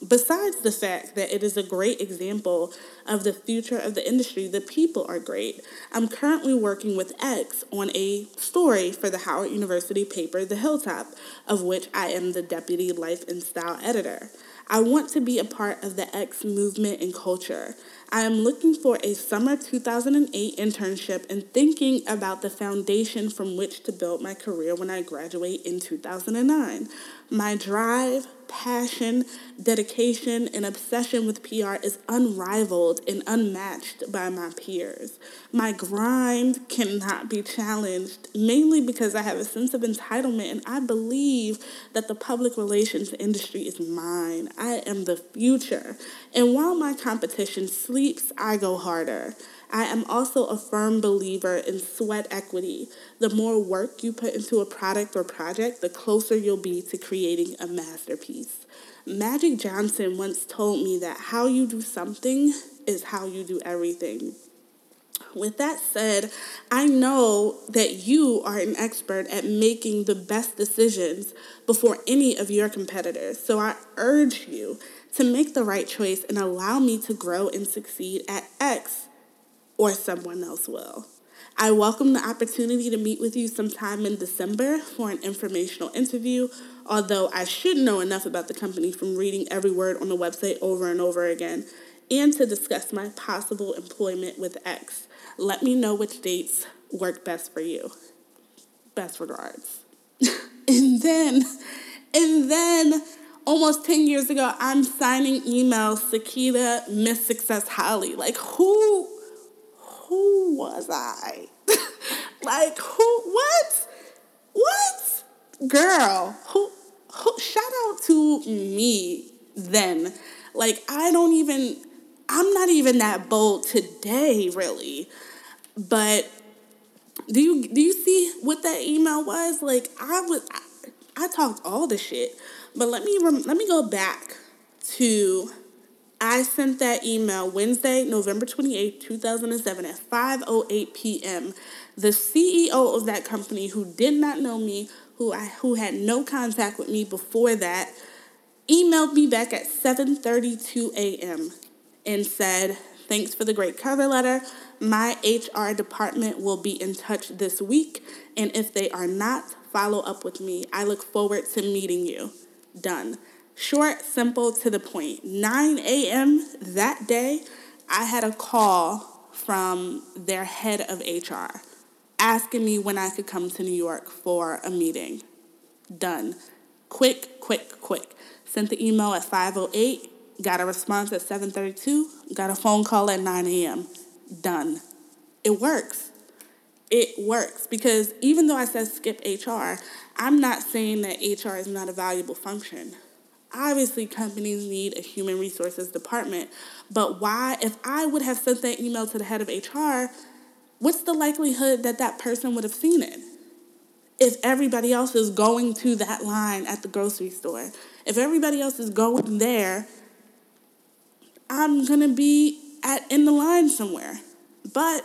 Besides 0.07 0.63
the 0.63 0.73
fact 0.73 1.15
that 1.15 1.33
it 1.33 1.45
is 1.45 1.57
a 1.57 1.63
great 1.63 2.01
example 2.01 2.73
of 3.07 3.23
the 3.23 3.33
future 3.33 3.79
of 3.79 3.95
the 3.95 4.07
industry, 4.07 4.49
the 4.49 4.61
people 4.61 5.07
are 5.09 5.21
great. 5.21 5.61
I'm 5.93 6.09
currently 6.09 6.55
working 6.55 6.97
with 6.97 7.13
X 7.23 7.65
on 7.71 7.91
a 7.95 8.25
story 8.37 8.91
for 8.91 9.09
the 9.09 9.19
Howard 9.19 9.53
University 9.53 10.05
paper, 10.05 10.45
The 10.45 10.57
Hilltop, 10.57 11.07
of 11.47 11.63
which 11.63 11.89
I 11.95 12.09
am 12.09 12.33
the 12.33 12.43
deputy 12.43 12.91
life 12.91 13.29
and 13.29 13.45
style 13.45 13.79
editor. 13.81 14.31
I 14.69 14.81
want 14.81 15.11
to 15.11 15.21
be 15.21 15.39
a 15.39 15.45
part 15.45 15.85
of 15.85 15.97
the 15.97 16.15
X 16.17 16.45
movement 16.45 17.01
and 17.01 17.15
culture. 17.15 17.75
I 18.11 18.23
am 18.23 18.35
looking 18.35 18.75
for 18.75 18.99
a 19.03 19.15
summer 19.15 19.57
2008 19.57 20.57
internship 20.57 21.31
and 21.31 21.51
thinking 21.53 22.03
about 22.09 22.43
the 22.43 22.51
foundation 22.51 23.31
from 23.31 23.57
which 23.57 23.83
to 23.85 23.93
build 23.93 24.23
my 24.23 24.35
career 24.35 24.75
when 24.75 24.91
I 24.91 25.03
graduate 25.03 25.63
in 25.65 25.81
2009. 25.81 26.89
My 27.33 27.57
drive, 27.57 28.27
passion, 28.47 29.25
dedication, 29.61 30.49
and 30.49 30.67
obsession 30.67 31.27
with 31.27 31.43
PR 31.43 31.77
is 31.83 31.99
unrivaled 32.07 33.01
and 33.09 33.23
unmatched 33.27 34.13
by 34.13 34.29
my 34.29 34.51
peers. 34.55 35.19
My 35.51 35.73
grind 35.73 36.69
cannot 36.69 37.31
be 37.31 37.41
challenged, 37.41 38.29
mainly 38.35 38.83
because 38.83 39.15
I 39.15 39.23
have 39.23 39.39
a 39.39 39.47
sense 39.47 39.73
of 39.73 39.81
entitlement 39.81 40.51
and 40.51 40.63
I 40.67 40.81
believe 40.81 41.59
that 41.95 42.07
the 42.07 42.15
public 42.15 42.59
relations 42.59 43.15
industry 43.19 43.63
is 43.63 43.81
mine. 43.81 44.51
I 44.59 44.83
am 44.85 45.07
the 45.07 45.17
future. 45.17 45.97
And 46.35 46.53
while 46.53 46.75
my 46.75 46.93
competition 46.93 47.67
sleeps, 47.67 48.31
I 48.37 48.59
go 48.59 48.77
harder. 48.77 49.35
I 49.73 49.85
am 49.85 50.05
also 50.05 50.45
a 50.45 50.59
firm 50.59 51.01
believer 51.01 51.57
in 51.57 51.79
sweat 51.79 52.29
equity. 52.31 52.89
The 53.21 53.31
more 53.31 53.59
work 53.59 54.03
you 54.03 54.13
put 54.13 54.35
into 54.35 54.61
a 54.61 54.67
product 54.67 55.17
or 55.17 55.25
project, 55.25 55.81
the 55.81 55.89
closer 55.89 56.37
you'll 56.37 56.59
be 56.59 56.83
to 56.83 56.99
creating 56.99 57.57
a 57.59 57.67
masterpiece. 57.67 58.67
Magic 59.07 59.59
Johnson 59.59 60.19
once 60.19 60.45
told 60.45 60.85
me 60.85 60.99
that 60.99 61.17
how 61.17 61.47
you 61.47 61.67
do 61.67 61.81
something 61.81 62.53
is 62.87 63.05
how 63.05 63.27
you 63.27 63.45
do 63.45 63.61
everything. 63.65 64.35
With 65.35 65.57
that 65.57 65.79
said, 65.79 66.31
I 66.71 66.87
know 66.87 67.59
that 67.71 68.07
you 68.07 68.43
are 68.45 68.59
an 68.59 68.77
expert 68.77 69.27
at 69.29 69.47
making 69.47 70.05
the 70.05 70.15
best 70.15 70.57
decisions 70.59 71.33
before 71.67 71.99
any 72.07 72.37
of 72.37 72.51
your 72.51 72.69
competitors. 72.69 73.39
So 73.39 73.59
I 73.59 73.77
urge 73.97 74.47
you 74.49 74.79
to 75.15 75.25
make 75.25 75.55
the 75.55 75.65
right 75.65 75.87
choice 75.87 76.25
and 76.25 76.37
allow 76.37 76.79
me 76.79 76.99
to 77.03 77.15
grow 77.15 77.49
and 77.49 77.67
succeed 77.67 78.25
at 78.29 78.45
X 78.61 79.09
or 79.77 79.93
someone 79.93 80.43
else 80.45 80.69
will. 80.69 81.07
I 81.57 81.71
welcome 81.71 82.13
the 82.13 82.27
opportunity 82.27 82.91
to 82.91 82.97
meet 82.97 83.21
with 83.21 83.37
you 83.37 83.47
sometime 83.47 84.07
in 84.07 84.17
December 84.17 84.79
for 84.79 85.11
an 85.11 85.23
informational 85.23 85.91
interview, 85.95 86.49
although 86.87 87.29
I 87.33 87.45
should 87.45 87.77
know 87.77 88.01
enough 88.01 88.27
about 88.27 88.49
the 88.49 88.55
company 88.55 88.91
from 88.91 89.17
reading 89.17 89.47
every 89.51 89.71
word 89.71 90.01
on 90.01 90.09
the 90.09 90.17
website 90.17 90.59
over 90.61 90.91
and 90.91 91.01
over 91.01 91.27
again, 91.27 91.67
and 92.11 92.33
to 92.35 92.47
discuss 92.47 92.93
my 92.93 93.11
possible 93.11 93.75
employment 93.75 94.39
with 94.39 94.57
X. 94.65 95.07
Let 95.39 95.63
me 95.63 95.75
know 95.75 95.95
which 95.95 96.21
dates 96.23 96.67
work 96.91 97.25
best 97.25 97.53
for 97.53 97.61
you. 97.61 97.93
Best 98.95 99.21
regards. 99.21 99.81
and 100.69 101.01
then, 101.03 101.43
and 102.15 102.51
then, 102.51 103.03
almost 103.45 103.85
10 103.85 104.07
years 104.07 104.31
ago, 104.31 104.55
I'm 104.59 104.85
signing 104.85 105.43
emails, 105.43 106.11
Sakita, 106.11 106.89
Miss 106.89 107.27
Success 107.27 107.69
Holley. 107.69 108.15
Like, 108.15 108.37
who 108.37 109.12
who 110.13 110.57
was 110.57 110.91
I? 110.91 111.49
like 112.43 112.79
who 112.79 113.23
what? 113.33 113.89
What? 114.53 115.25
Girl, 115.67 116.37
who 116.49 116.71
who 117.15 117.39
shout 117.39 117.73
out 117.87 118.03
to 118.03 118.41
me 118.45 119.33
then. 119.57 120.13
Like 120.55 120.83
I 120.89 121.11
don't 121.13 121.33
even 121.33 121.77
I'm 122.29 122.53
not 122.53 122.69
even 122.69 122.99
that 122.99 123.31
bold 123.31 123.67
today 123.67 124.51
really. 124.55 125.09
But 125.77 126.31
do 127.29 127.41
you 127.41 127.69
do 127.69 127.81
you 127.81 127.95
see 127.95 128.33
what 128.43 128.63
that 128.63 128.83
email 128.83 129.25
was? 129.25 129.63
Like 129.63 129.89
I 129.99 130.21
was 130.21 130.47
I, 130.53 131.25
I 131.25 131.29
talked 131.29 131.63
all 131.65 131.87
the 131.87 131.97
shit. 131.97 132.37
But 132.77 132.89
let 132.89 133.03
me 133.03 133.19
rem- 133.23 133.45
let 133.45 133.57
me 133.57 133.67
go 133.67 133.83
back 133.89 134.37
to 134.97 135.51
I 136.25 136.45
sent 136.45 136.79
that 136.79 137.05
email 137.05 137.51
Wednesday, 137.51 138.05
November 138.05 138.47
28, 138.47 139.01
2007 139.01 139.85
at 139.85 139.97
5:08 139.97 140.95
p.m. 140.95 141.53
The 141.97 142.11
CEO 142.11 142.97
of 142.97 143.07
that 143.07 143.25
company 143.25 143.67
who 143.67 143.85
did 143.85 144.15
not 144.15 144.39
know 144.39 144.57
me, 144.57 144.89
who 145.17 145.33
I 145.33 145.47
who 145.47 145.75
had 145.75 145.95
no 145.95 146.23
contact 146.23 146.79
with 146.79 146.89
me 146.89 147.03
before 147.03 147.57
that, 147.57 147.91
emailed 148.69 149.15
me 149.15 149.27
back 149.27 149.53
at 149.53 149.65
7:32 149.67 150.95
a.m. 150.97 151.51
and 152.07 152.25
said, 152.25 152.79
"Thanks 153.09 153.35
for 153.35 153.45
the 153.45 153.53
great 153.53 153.77
cover 153.77 154.07
letter. 154.07 154.43
My 154.79 155.17
HR 155.25 155.75
department 155.75 156.39
will 156.41 156.57
be 156.57 156.81
in 156.81 156.95
touch 156.95 157.31
this 157.31 157.61
week, 157.61 158.01
and 158.37 158.57
if 158.57 158.73
they 158.73 158.89
are 158.91 159.09
not, 159.09 159.57
follow 159.73 159.99
up 160.03 160.23
with 160.23 160.41
me. 160.41 160.67
I 160.73 160.85
look 160.85 161.03
forward 161.03 161.47
to 161.55 161.63
meeting 161.63 162.07
you." 162.07 162.31
Done. 162.81 163.19
Short, 163.55 164.03
simple, 164.03 164.53
to 164.53 164.71
the 164.71 164.81
point. 164.81 165.25
9 165.25 165.79
a.m. 165.79 166.47
that 166.61 167.07
day, 167.07 167.43
I 167.89 168.05
had 168.05 168.25
a 168.25 168.33
call 168.33 169.29
from 169.33 170.03
their 170.17 170.45
head 170.45 170.81
of 170.89 171.01
HR 171.01 171.61
asking 172.19 172.65
me 172.65 172.79
when 172.79 172.97
I 172.97 173.11
could 173.11 173.27
come 173.27 173.51
to 173.51 173.63
New 173.63 173.73
York 173.73 174.09
for 174.09 174.61
a 174.65 174.71
meeting. 174.71 175.23
Done. 175.99 176.37
Quick, 176.89 177.41
quick, 177.41 177.81
quick. 177.81 178.15
Sent 178.45 178.71
the 178.71 178.87
email 178.87 179.13
at 179.15 179.25
5:08, 179.25 180.11
got 180.41 180.61
a 180.61 180.67
response 180.67 181.13
at 181.13 181.21
7:32, 181.21 182.35
got 182.35 182.51
a 182.51 182.55
phone 182.55 182.85
call 182.85 183.11
at 183.11 183.21
9 183.21 183.47
a.m. 183.47 183.89
Done. 184.41 184.81
It 185.43 185.61
works. 185.61 186.11
It 186.91 187.19
works 187.19 187.67
because 187.67 188.15
even 188.21 188.47
though 188.47 188.57
I 188.57 188.67
said 188.67 188.87
skip 188.87 189.21
HR, 189.25 189.79
I'm 190.17 190.41
not 190.41 190.63
saying 190.63 191.03
that 191.03 191.21
HR 191.21 191.57
is 191.57 191.67
not 191.67 191.89
a 191.89 191.93
valuable 191.93 192.35
function 192.35 192.95
obviously 193.55 194.07
companies 194.07 194.67
need 194.67 194.97
a 194.99 195.01
human 195.01 195.39
resources 195.39 195.89
department. 195.89 196.51
But 196.91 197.21
why, 197.21 197.57
if 197.63 197.77
I 197.85 198.07
would 198.07 198.23
have 198.23 198.39
sent 198.39 198.63
that 198.63 198.81
email 198.81 199.07
to 199.07 199.19
the 199.19 199.25
head 199.25 199.41
of 199.41 199.49
HR, 199.49 200.13
what's 200.79 201.03
the 201.03 201.13
likelihood 201.13 201.83
that 201.83 201.99
that 201.99 202.19
person 202.19 202.55
would 202.55 202.65
have 202.65 202.75
seen 202.75 203.03
it? 203.03 203.19
If 204.19 204.37
everybody 204.43 204.93
else 204.93 205.15
is 205.15 205.31
going 205.31 205.75
to 205.75 205.97
that 205.97 206.25
line 206.25 206.67
at 206.67 206.83
the 206.83 206.89
grocery 206.89 207.31
store, 207.31 207.73
if 208.07 208.19
everybody 208.19 208.61
else 208.61 208.79
is 208.79 208.91
going 208.91 209.39
there, 209.39 209.87
I'm 211.51 211.85
gonna 211.85 212.09
be 212.09 212.61
at 212.83 213.11
in 213.11 213.25
the 213.25 213.33
line 213.33 213.69
somewhere. 213.69 214.21
But 214.73 215.05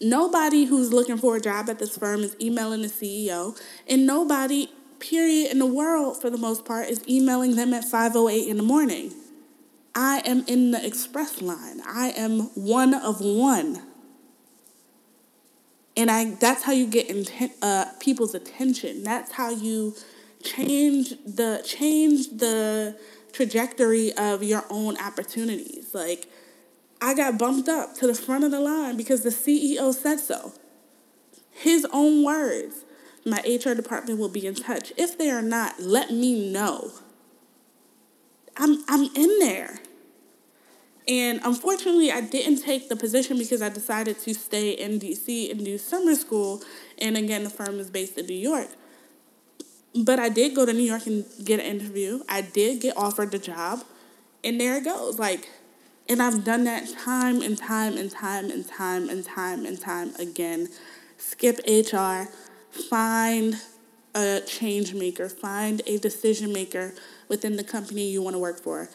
nobody 0.00 0.64
who's 0.64 0.92
looking 0.92 1.18
for 1.18 1.36
a 1.36 1.40
job 1.40 1.68
at 1.68 1.78
this 1.78 1.96
firm 1.96 2.20
is 2.20 2.36
emailing 2.40 2.82
the 2.82 2.88
CEO, 2.88 3.58
and 3.88 4.06
nobody 4.06 4.68
period 5.00 5.50
in 5.50 5.58
the 5.58 5.66
world 5.66 6.20
for 6.20 6.30
the 6.30 6.38
most 6.38 6.64
part 6.64 6.88
is 6.88 7.06
emailing 7.08 7.56
them 7.56 7.72
at 7.74 7.84
5:08 7.84 8.48
in 8.48 8.56
the 8.56 8.62
morning. 8.62 9.12
I 9.94 10.22
am 10.24 10.44
in 10.46 10.70
the 10.70 10.84
express 10.84 11.42
line. 11.42 11.80
I 11.84 12.10
am 12.10 12.50
one 12.54 12.94
of 12.94 13.20
one. 13.20 13.82
And 15.96 16.10
I 16.10 16.36
that's 16.36 16.62
how 16.62 16.72
you 16.72 16.86
get 16.86 17.08
inten- 17.08 17.54
uh, 17.60 17.86
people's 17.98 18.34
attention. 18.34 19.02
That's 19.02 19.32
how 19.32 19.50
you 19.50 19.96
change 20.42 21.14
the 21.26 21.62
change 21.64 22.28
the 22.38 22.96
trajectory 23.32 24.12
of 24.12 24.42
your 24.42 24.64
own 24.70 24.96
opportunities. 24.98 25.94
Like 25.94 26.30
I 27.00 27.14
got 27.14 27.38
bumped 27.38 27.68
up 27.68 27.94
to 27.96 28.06
the 28.06 28.14
front 28.14 28.44
of 28.44 28.50
the 28.50 28.60
line 28.60 28.96
because 28.96 29.22
the 29.22 29.30
CEO 29.30 29.92
said 29.94 30.20
so. 30.20 30.52
His 31.50 31.86
own 31.92 32.24
words. 32.24 32.84
My 33.28 33.40
HR 33.40 33.74
department 33.74 34.18
will 34.18 34.28
be 34.28 34.46
in 34.46 34.54
touch. 34.54 34.92
If 34.96 35.18
they 35.18 35.30
are 35.30 35.42
not, 35.42 35.80
let 35.80 36.10
me 36.10 36.50
know. 36.50 36.92
I'm 38.56 38.84
I'm 38.88 39.10
in 39.14 39.38
there. 39.38 39.80
And 41.06 41.40
unfortunately, 41.42 42.12
I 42.12 42.20
didn't 42.20 42.62
take 42.62 42.90
the 42.90 42.96
position 42.96 43.38
because 43.38 43.62
I 43.62 43.70
decided 43.70 44.18
to 44.20 44.34
stay 44.34 44.72
in 44.72 45.00
DC 45.00 45.50
and 45.50 45.64
do 45.64 45.78
summer 45.78 46.14
school. 46.14 46.62
And 46.98 47.16
again, 47.16 47.44
the 47.44 47.50
firm 47.50 47.80
is 47.80 47.88
based 47.88 48.18
in 48.18 48.26
New 48.26 48.34
York. 48.34 48.68
But 49.94 50.18
I 50.18 50.28
did 50.28 50.54
go 50.54 50.66
to 50.66 50.72
New 50.72 50.82
York 50.82 51.06
and 51.06 51.24
get 51.42 51.60
an 51.60 51.66
interview. 51.66 52.20
I 52.28 52.42
did 52.42 52.82
get 52.82 52.94
offered 52.94 53.30
the 53.30 53.38
job. 53.38 53.84
And 54.44 54.60
there 54.60 54.76
it 54.76 54.84
goes. 54.84 55.18
Like, 55.18 55.48
and 56.10 56.22
I've 56.22 56.44
done 56.44 56.64
that 56.64 56.90
time 56.90 57.40
and 57.40 57.56
time 57.56 57.96
and 57.96 58.10
time 58.10 58.50
and 58.50 58.68
time 58.68 59.08
and 59.08 59.24
time 59.24 59.64
and 59.64 59.80
time 59.80 60.14
again. 60.16 60.68
Skip 61.16 61.60
HR, 61.66 62.28
find 62.70 63.56
a 64.14 64.40
change 64.46 64.94
maker, 64.94 65.28
find 65.28 65.82
a 65.86 65.98
decision 65.98 66.52
maker 66.52 66.94
within 67.28 67.56
the 67.56 67.64
company 67.64 68.10
you 68.10 68.22
want 68.22 68.34
to 68.34 68.38
work 68.38 68.60
for. 68.60 68.88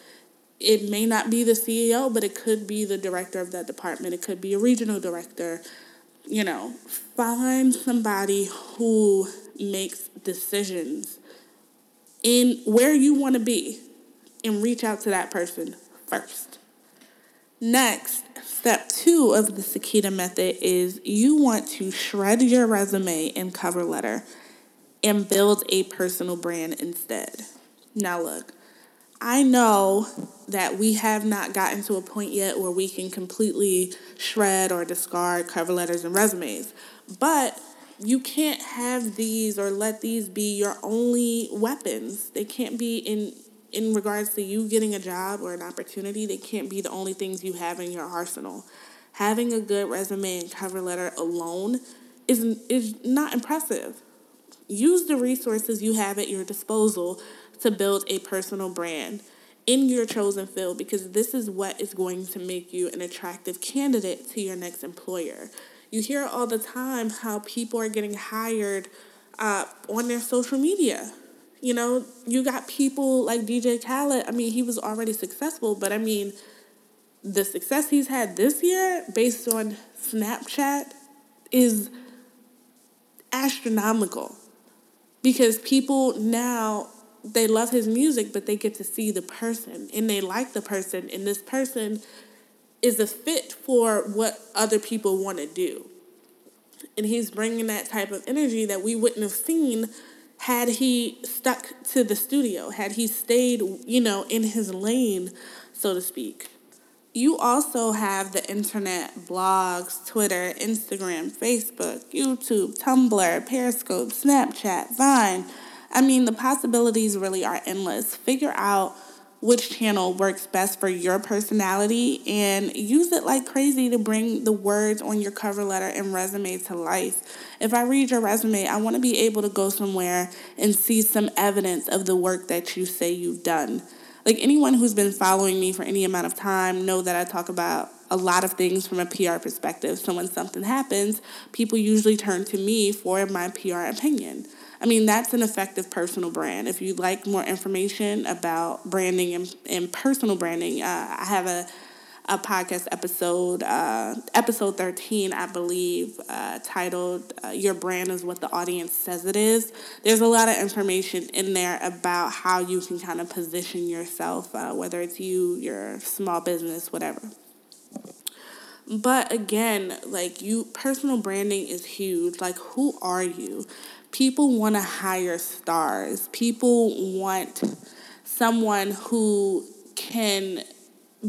It 0.59 0.89
may 0.89 1.05
not 1.05 1.29
be 1.29 1.43
the 1.43 1.53
CEO, 1.53 2.13
but 2.13 2.23
it 2.23 2.35
could 2.35 2.67
be 2.67 2.85
the 2.85 2.97
director 2.97 3.39
of 3.39 3.51
that 3.51 3.67
department. 3.67 4.13
It 4.13 4.21
could 4.21 4.41
be 4.41 4.53
a 4.53 4.59
regional 4.59 4.99
director. 4.99 5.61
You 6.25 6.43
know, 6.43 6.71
find 7.17 7.73
somebody 7.73 8.45
who 8.77 9.27
makes 9.59 10.07
decisions 10.07 11.19
in 12.23 12.61
where 12.65 12.93
you 12.93 13.13
want 13.13 13.33
to 13.33 13.39
be. 13.39 13.79
and 14.43 14.61
reach 14.61 14.83
out 14.83 14.99
to 14.99 15.09
that 15.09 15.31
person 15.31 15.75
first. 16.05 16.59
Next, 17.61 18.22
step 18.63 18.87
two 18.87 19.33
of 19.33 19.55
the 19.55 19.61
Sakita 19.61 20.09
method 20.09 20.55
is 20.61 21.01
you 21.03 21.35
want 21.35 21.67
to 21.67 21.91
shred 21.91 22.41
your 22.41 22.65
resume 22.65 23.29
and 23.35 23.53
cover 23.53 23.83
letter 23.83 24.23
and 25.03 25.27
build 25.27 25.65
a 25.67 25.83
personal 25.83 26.37
brand 26.37 26.75
instead. 26.75 27.41
Now, 27.93 28.21
look, 28.21 28.53
I 29.19 29.43
know 29.43 30.07
that 30.47 30.79
we 30.79 30.93
have 30.93 31.25
not 31.25 31.53
gotten 31.53 31.83
to 31.83 31.95
a 31.95 32.01
point 32.01 32.31
yet 32.31 32.57
where 32.57 32.71
we 32.71 32.87
can 32.87 33.11
completely 33.11 33.91
shred 34.17 34.71
or 34.71 34.85
discard 34.85 35.49
cover 35.49 35.73
letters 35.73 36.05
and 36.05 36.15
resumes, 36.15 36.73
but 37.19 37.59
you 37.99 38.21
can't 38.21 38.61
have 38.61 39.17
these 39.17 39.59
or 39.59 39.71
let 39.71 39.99
these 39.99 40.29
be 40.29 40.55
your 40.55 40.77
only 40.81 41.49
weapons. 41.51 42.29
They 42.29 42.45
can't 42.45 42.79
be 42.79 42.99
in 42.99 43.33
in 43.73 43.93
regards 43.93 44.33
to 44.35 44.41
you 44.41 44.69
getting 44.69 44.95
a 44.95 44.99
job 44.99 45.41
or 45.41 45.53
an 45.53 45.61
opportunity, 45.61 46.25
they 46.25 46.37
can't 46.37 46.69
be 46.69 46.81
the 46.81 46.89
only 46.89 47.13
things 47.13 47.43
you 47.43 47.53
have 47.53 47.79
in 47.79 47.91
your 47.91 48.05
arsenal. 48.05 48.65
Having 49.13 49.53
a 49.53 49.59
good 49.59 49.89
resume 49.89 50.39
and 50.39 50.51
cover 50.51 50.81
letter 50.81 51.11
alone 51.17 51.79
is, 52.27 52.39
is 52.69 52.95
not 53.03 53.33
impressive. 53.33 54.01
Use 54.67 55.07
the 55.07 55.17
resources 55.17 55.83
you 55.83 55.93
have 55.93 56.17
at 56.17 56.29
your 56.29 56.43
disposal 56.43 57.21
to 57.61 57.71
build 57.71 58.03
a 58.07 58.19
personal 58.19 58.69
brand 58.69 59.21
in 59.65 59.87
your 59.87 60.05
chosen 60.05 60.45
field 60.45 60.77
because 60.77 61.11
this 61.11 61.33
is 61.33 61.49
what 61.49 61.79
is 61.79 61.93
going 61.93 62.25
to 62.27 62.39
make 62.39 62.73
you 62.73 62.89
an 62.89 63.01
attractive 63.01 63.61
candidate 63.61 64.29
to 64.31 64.41
your 64.41 64.55
next 64.55 64.83
employer. 64.83 65.49
You 65.89 66.01
hear 66.01 66.25
all 66.25 66.47
the 66.47 66.59
time 66.59 67.09
how 67.09 67.39
people 67.39 67.79
are 67.79 67.89
getting 67.89 68.15
hired 68.15 68.87
uh, 69.39 69.65
on 69.87 70.07
their 70.07 70.19
social 70.19 70.57
media 70.57 71.11
you 71.63 71.73
know, 71.73 72.03
you 72.27 72.43
got 72.43 72.67
people 72.67 73.23
like 73.23 73.43
DJ 73.43 73.81
Khaled. 73.81 74.25
I 74.27 74.31
mean, 74.31 74.51
he 74.51 74.61
was 74.61 74.77
already 74.77 75.13
successful, 75.13 75.75
but 75.75 75.93
I 75.93 75.97
mean, 75.97 76.33
the 77.23 77.45
success 77.45 77.89
he's 77.89 78.09
had 78.09 78.35
this 78.35 78.61
year 78.61 79.05
based 79.15 79.47
on 79.47 79.77
Snapchat 79.97 80.91
is 81.51 81.89
astronomical 83.31 84.35
because 85.21 85.57
people 85.59 86.19
now 86.19 86.89
they 87.23 87.47
love 87.47 87.69
his 87.69 87.87
music 87.87 88.33
but 88.33 88.45
they 88.45 88.57
get 88.57 88.75
to 88.75 88.83
see 88.83 89.09
the 89.09 89.21
person 89.21 89.89
and 89.93 90.09
they 90.09 90.19
like 90.19 90.51
the 90.51 90.61
person 90.61 91.09
and 91.11 91.25
this 91.25 91.41
person 91.41 92.01
is 92.81 92.99
a 92.99 93.07
fit 93.07 93.53
for 93.53 94.03
what 94.13 94.37
other 94.53 94.77
people 94.77 95.23
want 95.23 95.37
to 95.37 95.47
do 95.47 95.89
and 96.95 97.05
he's 97.05 97.31
bringing 97.31 97.67
that 97.67 97.87
type 97.89 98.11
of 98.11 98.21
energy 98.27 98.65
that 98.65 98.83
we 98.83 98.95
wouldn't 98.95 99.23
have 99.23 99.31
seen 99.31 99.89
had 100.43 100.67
he 100.67 101.17
stuck 101.23 101.67
to 101.85 102.03
the 102.03 102.17
studio, 102.17 102.69
had 102.69 102.91
he 102.91 103.07
stayed, 103.07 103.61
you 103.85 104.01
know, 104.01 104.25
in 104.27 104.43
his 104.43 104.73
lane, 104.73 105.31
so 105.71 105.93
to 105.93 106.01
speak. 106.01 106.49
You 107.13 107.37
also 107.37 107.93
have 107.93 108.33
the 108.33 108.45
internet, 108.51 109.15
blogs, 109.19 110.05
Twitter, 110.05 110.53
Instagram, 110.59 111.31
Facebook, 111.31 112.03
YouTube, 112.11 112.77
Tumblr, 112.77 113.47
Periscope, 113.47 114.09
Snapchat, 114.09 114.97
Vine. 114.97 115.45
I 115.91 116.01
mean, 116.01 116.25
the 116.25 116.33
possibilities 116.33 117.17
really 117.17 117.45
are 117.45 117.61
endless. 117.65 118.17
Figure 118.17 118.53
out 118.57 118.97
which 119.43 119.77
channel 119.77 120.13
works 120.13 120.47
best 120.47 120.79
for 120.79 120.87
your 120.87 121.19
personality 121.19 122.21
and 122.25 122.73
use 122.77 123.11
it 123.11 123.25
like 123.25 123.45
crazy 123.45 123.89
to 123.89 123.97
bring 123.97 124.45
the 124.45 124.53
words 124.53 125.01
on 125.01 125.19
your 125.19 125.33
cover 125.33 125.65
letter 125.65 125.85
and 125.85 126.13
resume 126.13 126.57
to 126.57 126.73
life. 126.73 127.37
If 127.59 127.73
I 127.73 127.83
read 127.83 128.09
your 128.09 128.21
resume, 128.21 128.65
I 128.65 128.77
want 128.77 128.95
to 128.95 129.01
be 129.01 129.17
able 129.19 129.41
to 129.41 129.49
go 129.49 129.67
somewhere 129.67 130.31
and 130.57 130.73
see 130.73 131.01
some 131.01 131.29
evidence 131.35 131.89
of 131.89 132.05
the 132.05 132.15
work 132.15 132.47
that 132.47 132.77
you 132.77 132.85
say 132.85 133.11
you've 133.11 133.43
done. 133.43 133.81
Like 134.25 134.37
anyone 134.39 134.75
who's 134.75 134.93
been 134.93 135.11
following 135.11 135.59
me 135.59 135.73
for 135.73 135.83
any 135.83 136.05
amount 136.05 136.25
of 136.25 136.35
time 136.35 136.85
know 136.85 137.01
that 137.01 137.17
I 137.17 137.29
talk 137.29 137.49
about 137.49 137.89
a 138.09 138.15
lot 138.15 138.45
of 138.45 138.53
things 138.53 138.87
from 138.87 139.01
a 139.01 139.05
PR 139.05 139.39
perspective. 139.39 139.99
So 139.99 140.13
when 140.13 140.29
something 140.29 140.63
happens, 140.63 141.21
people 141.51 141.77
usually 141.77 142.15
turn 142.15 142.45
to 142.45 142.57
me 142.57 142.93
for 142.93 143.25
my 143.25 143.49
PR 143.49 143.81
opinion. 143.81 144.45
I 144.83 144.85
mean, 144.85 145.05
that's 145.05 145.33
an 145.33 145.41
effective 145.41 145.89
personal 145.89 146.29
brand. 146.29 146.67
If 146.67 146.81
you'd 146.81 146.99
like 146.99 147.25
more 147.25 147.43
information 147.43 148.25
about 148.25 148.83
branding 148.83 149.33
and, 149.33 149.55
and 149.65 149.91
personal 149.91 150.35
branding, 150.35 150.81
uh, 150.81 151.15
I 151.19 151.23
have 151.23 151.47
a, 151.47 151.65
a 152.27 152.37
podcast 152.37 152.89
episode, 152.91 153.63
uh, 153.63 154.15
episode 154.33 154.77
13, 154.77 155.31
I 155.31 155.45
believe, 155.47 156.19
uh, 156.27 156.59
titled 156.65 157.31
uh, 157.45 157.49
Your 157.51 157.73
Brand 157.73 158.09
is 158.09 158.25
What 158.25 158.41
the 158.41 158.51
Audience 158.51 158.91
Says 158.91 159.25
It 159.25 159.37
Is. 159.37 159.71
There's 160.03 160.19
a 160.19 160.27
lot 160.27 160.49
of 160.49 160.57
information 160.57 161.29
in 161.33 161.53
there 161.53 161.79
about 161.81 162.33
how 162.33 162.59
you 162.59 162.81
can 162.81 162.99
kind 162.99 163.21
of 163.21 163.29
position 163.29 163.87
yourself, 163.87 164.53
uh, 164.53 164.73
whether 164.73 164.99
it's 165.01 165.17
you, 165.17 165.55
your 165.55 166.01
small 166.01 166.41
business, 166.41 166.91
whatever. 166.91 167.21
But 168.87 169.31
again, 169.31 169.97
like 170.05 170.41
you, 170.41 170.65
personal 170.73 171.17
branding 171.17 171.67
is 171.67 171.85
huge. 171.85 172.41
Like, 172.41 172.57
who 172.57 172.97
are 173.01 173.23
you? 173.23 173.65
People 174.13 174.57
want 174.57 174.75
to 174.75 174.81
hire 174.81 175.37
stars. 175.37 176.29
People 176.31 177.19
want 177.19 177.63
someone 178.23 178.91
who 178.91 179.65
can 179.95 180.63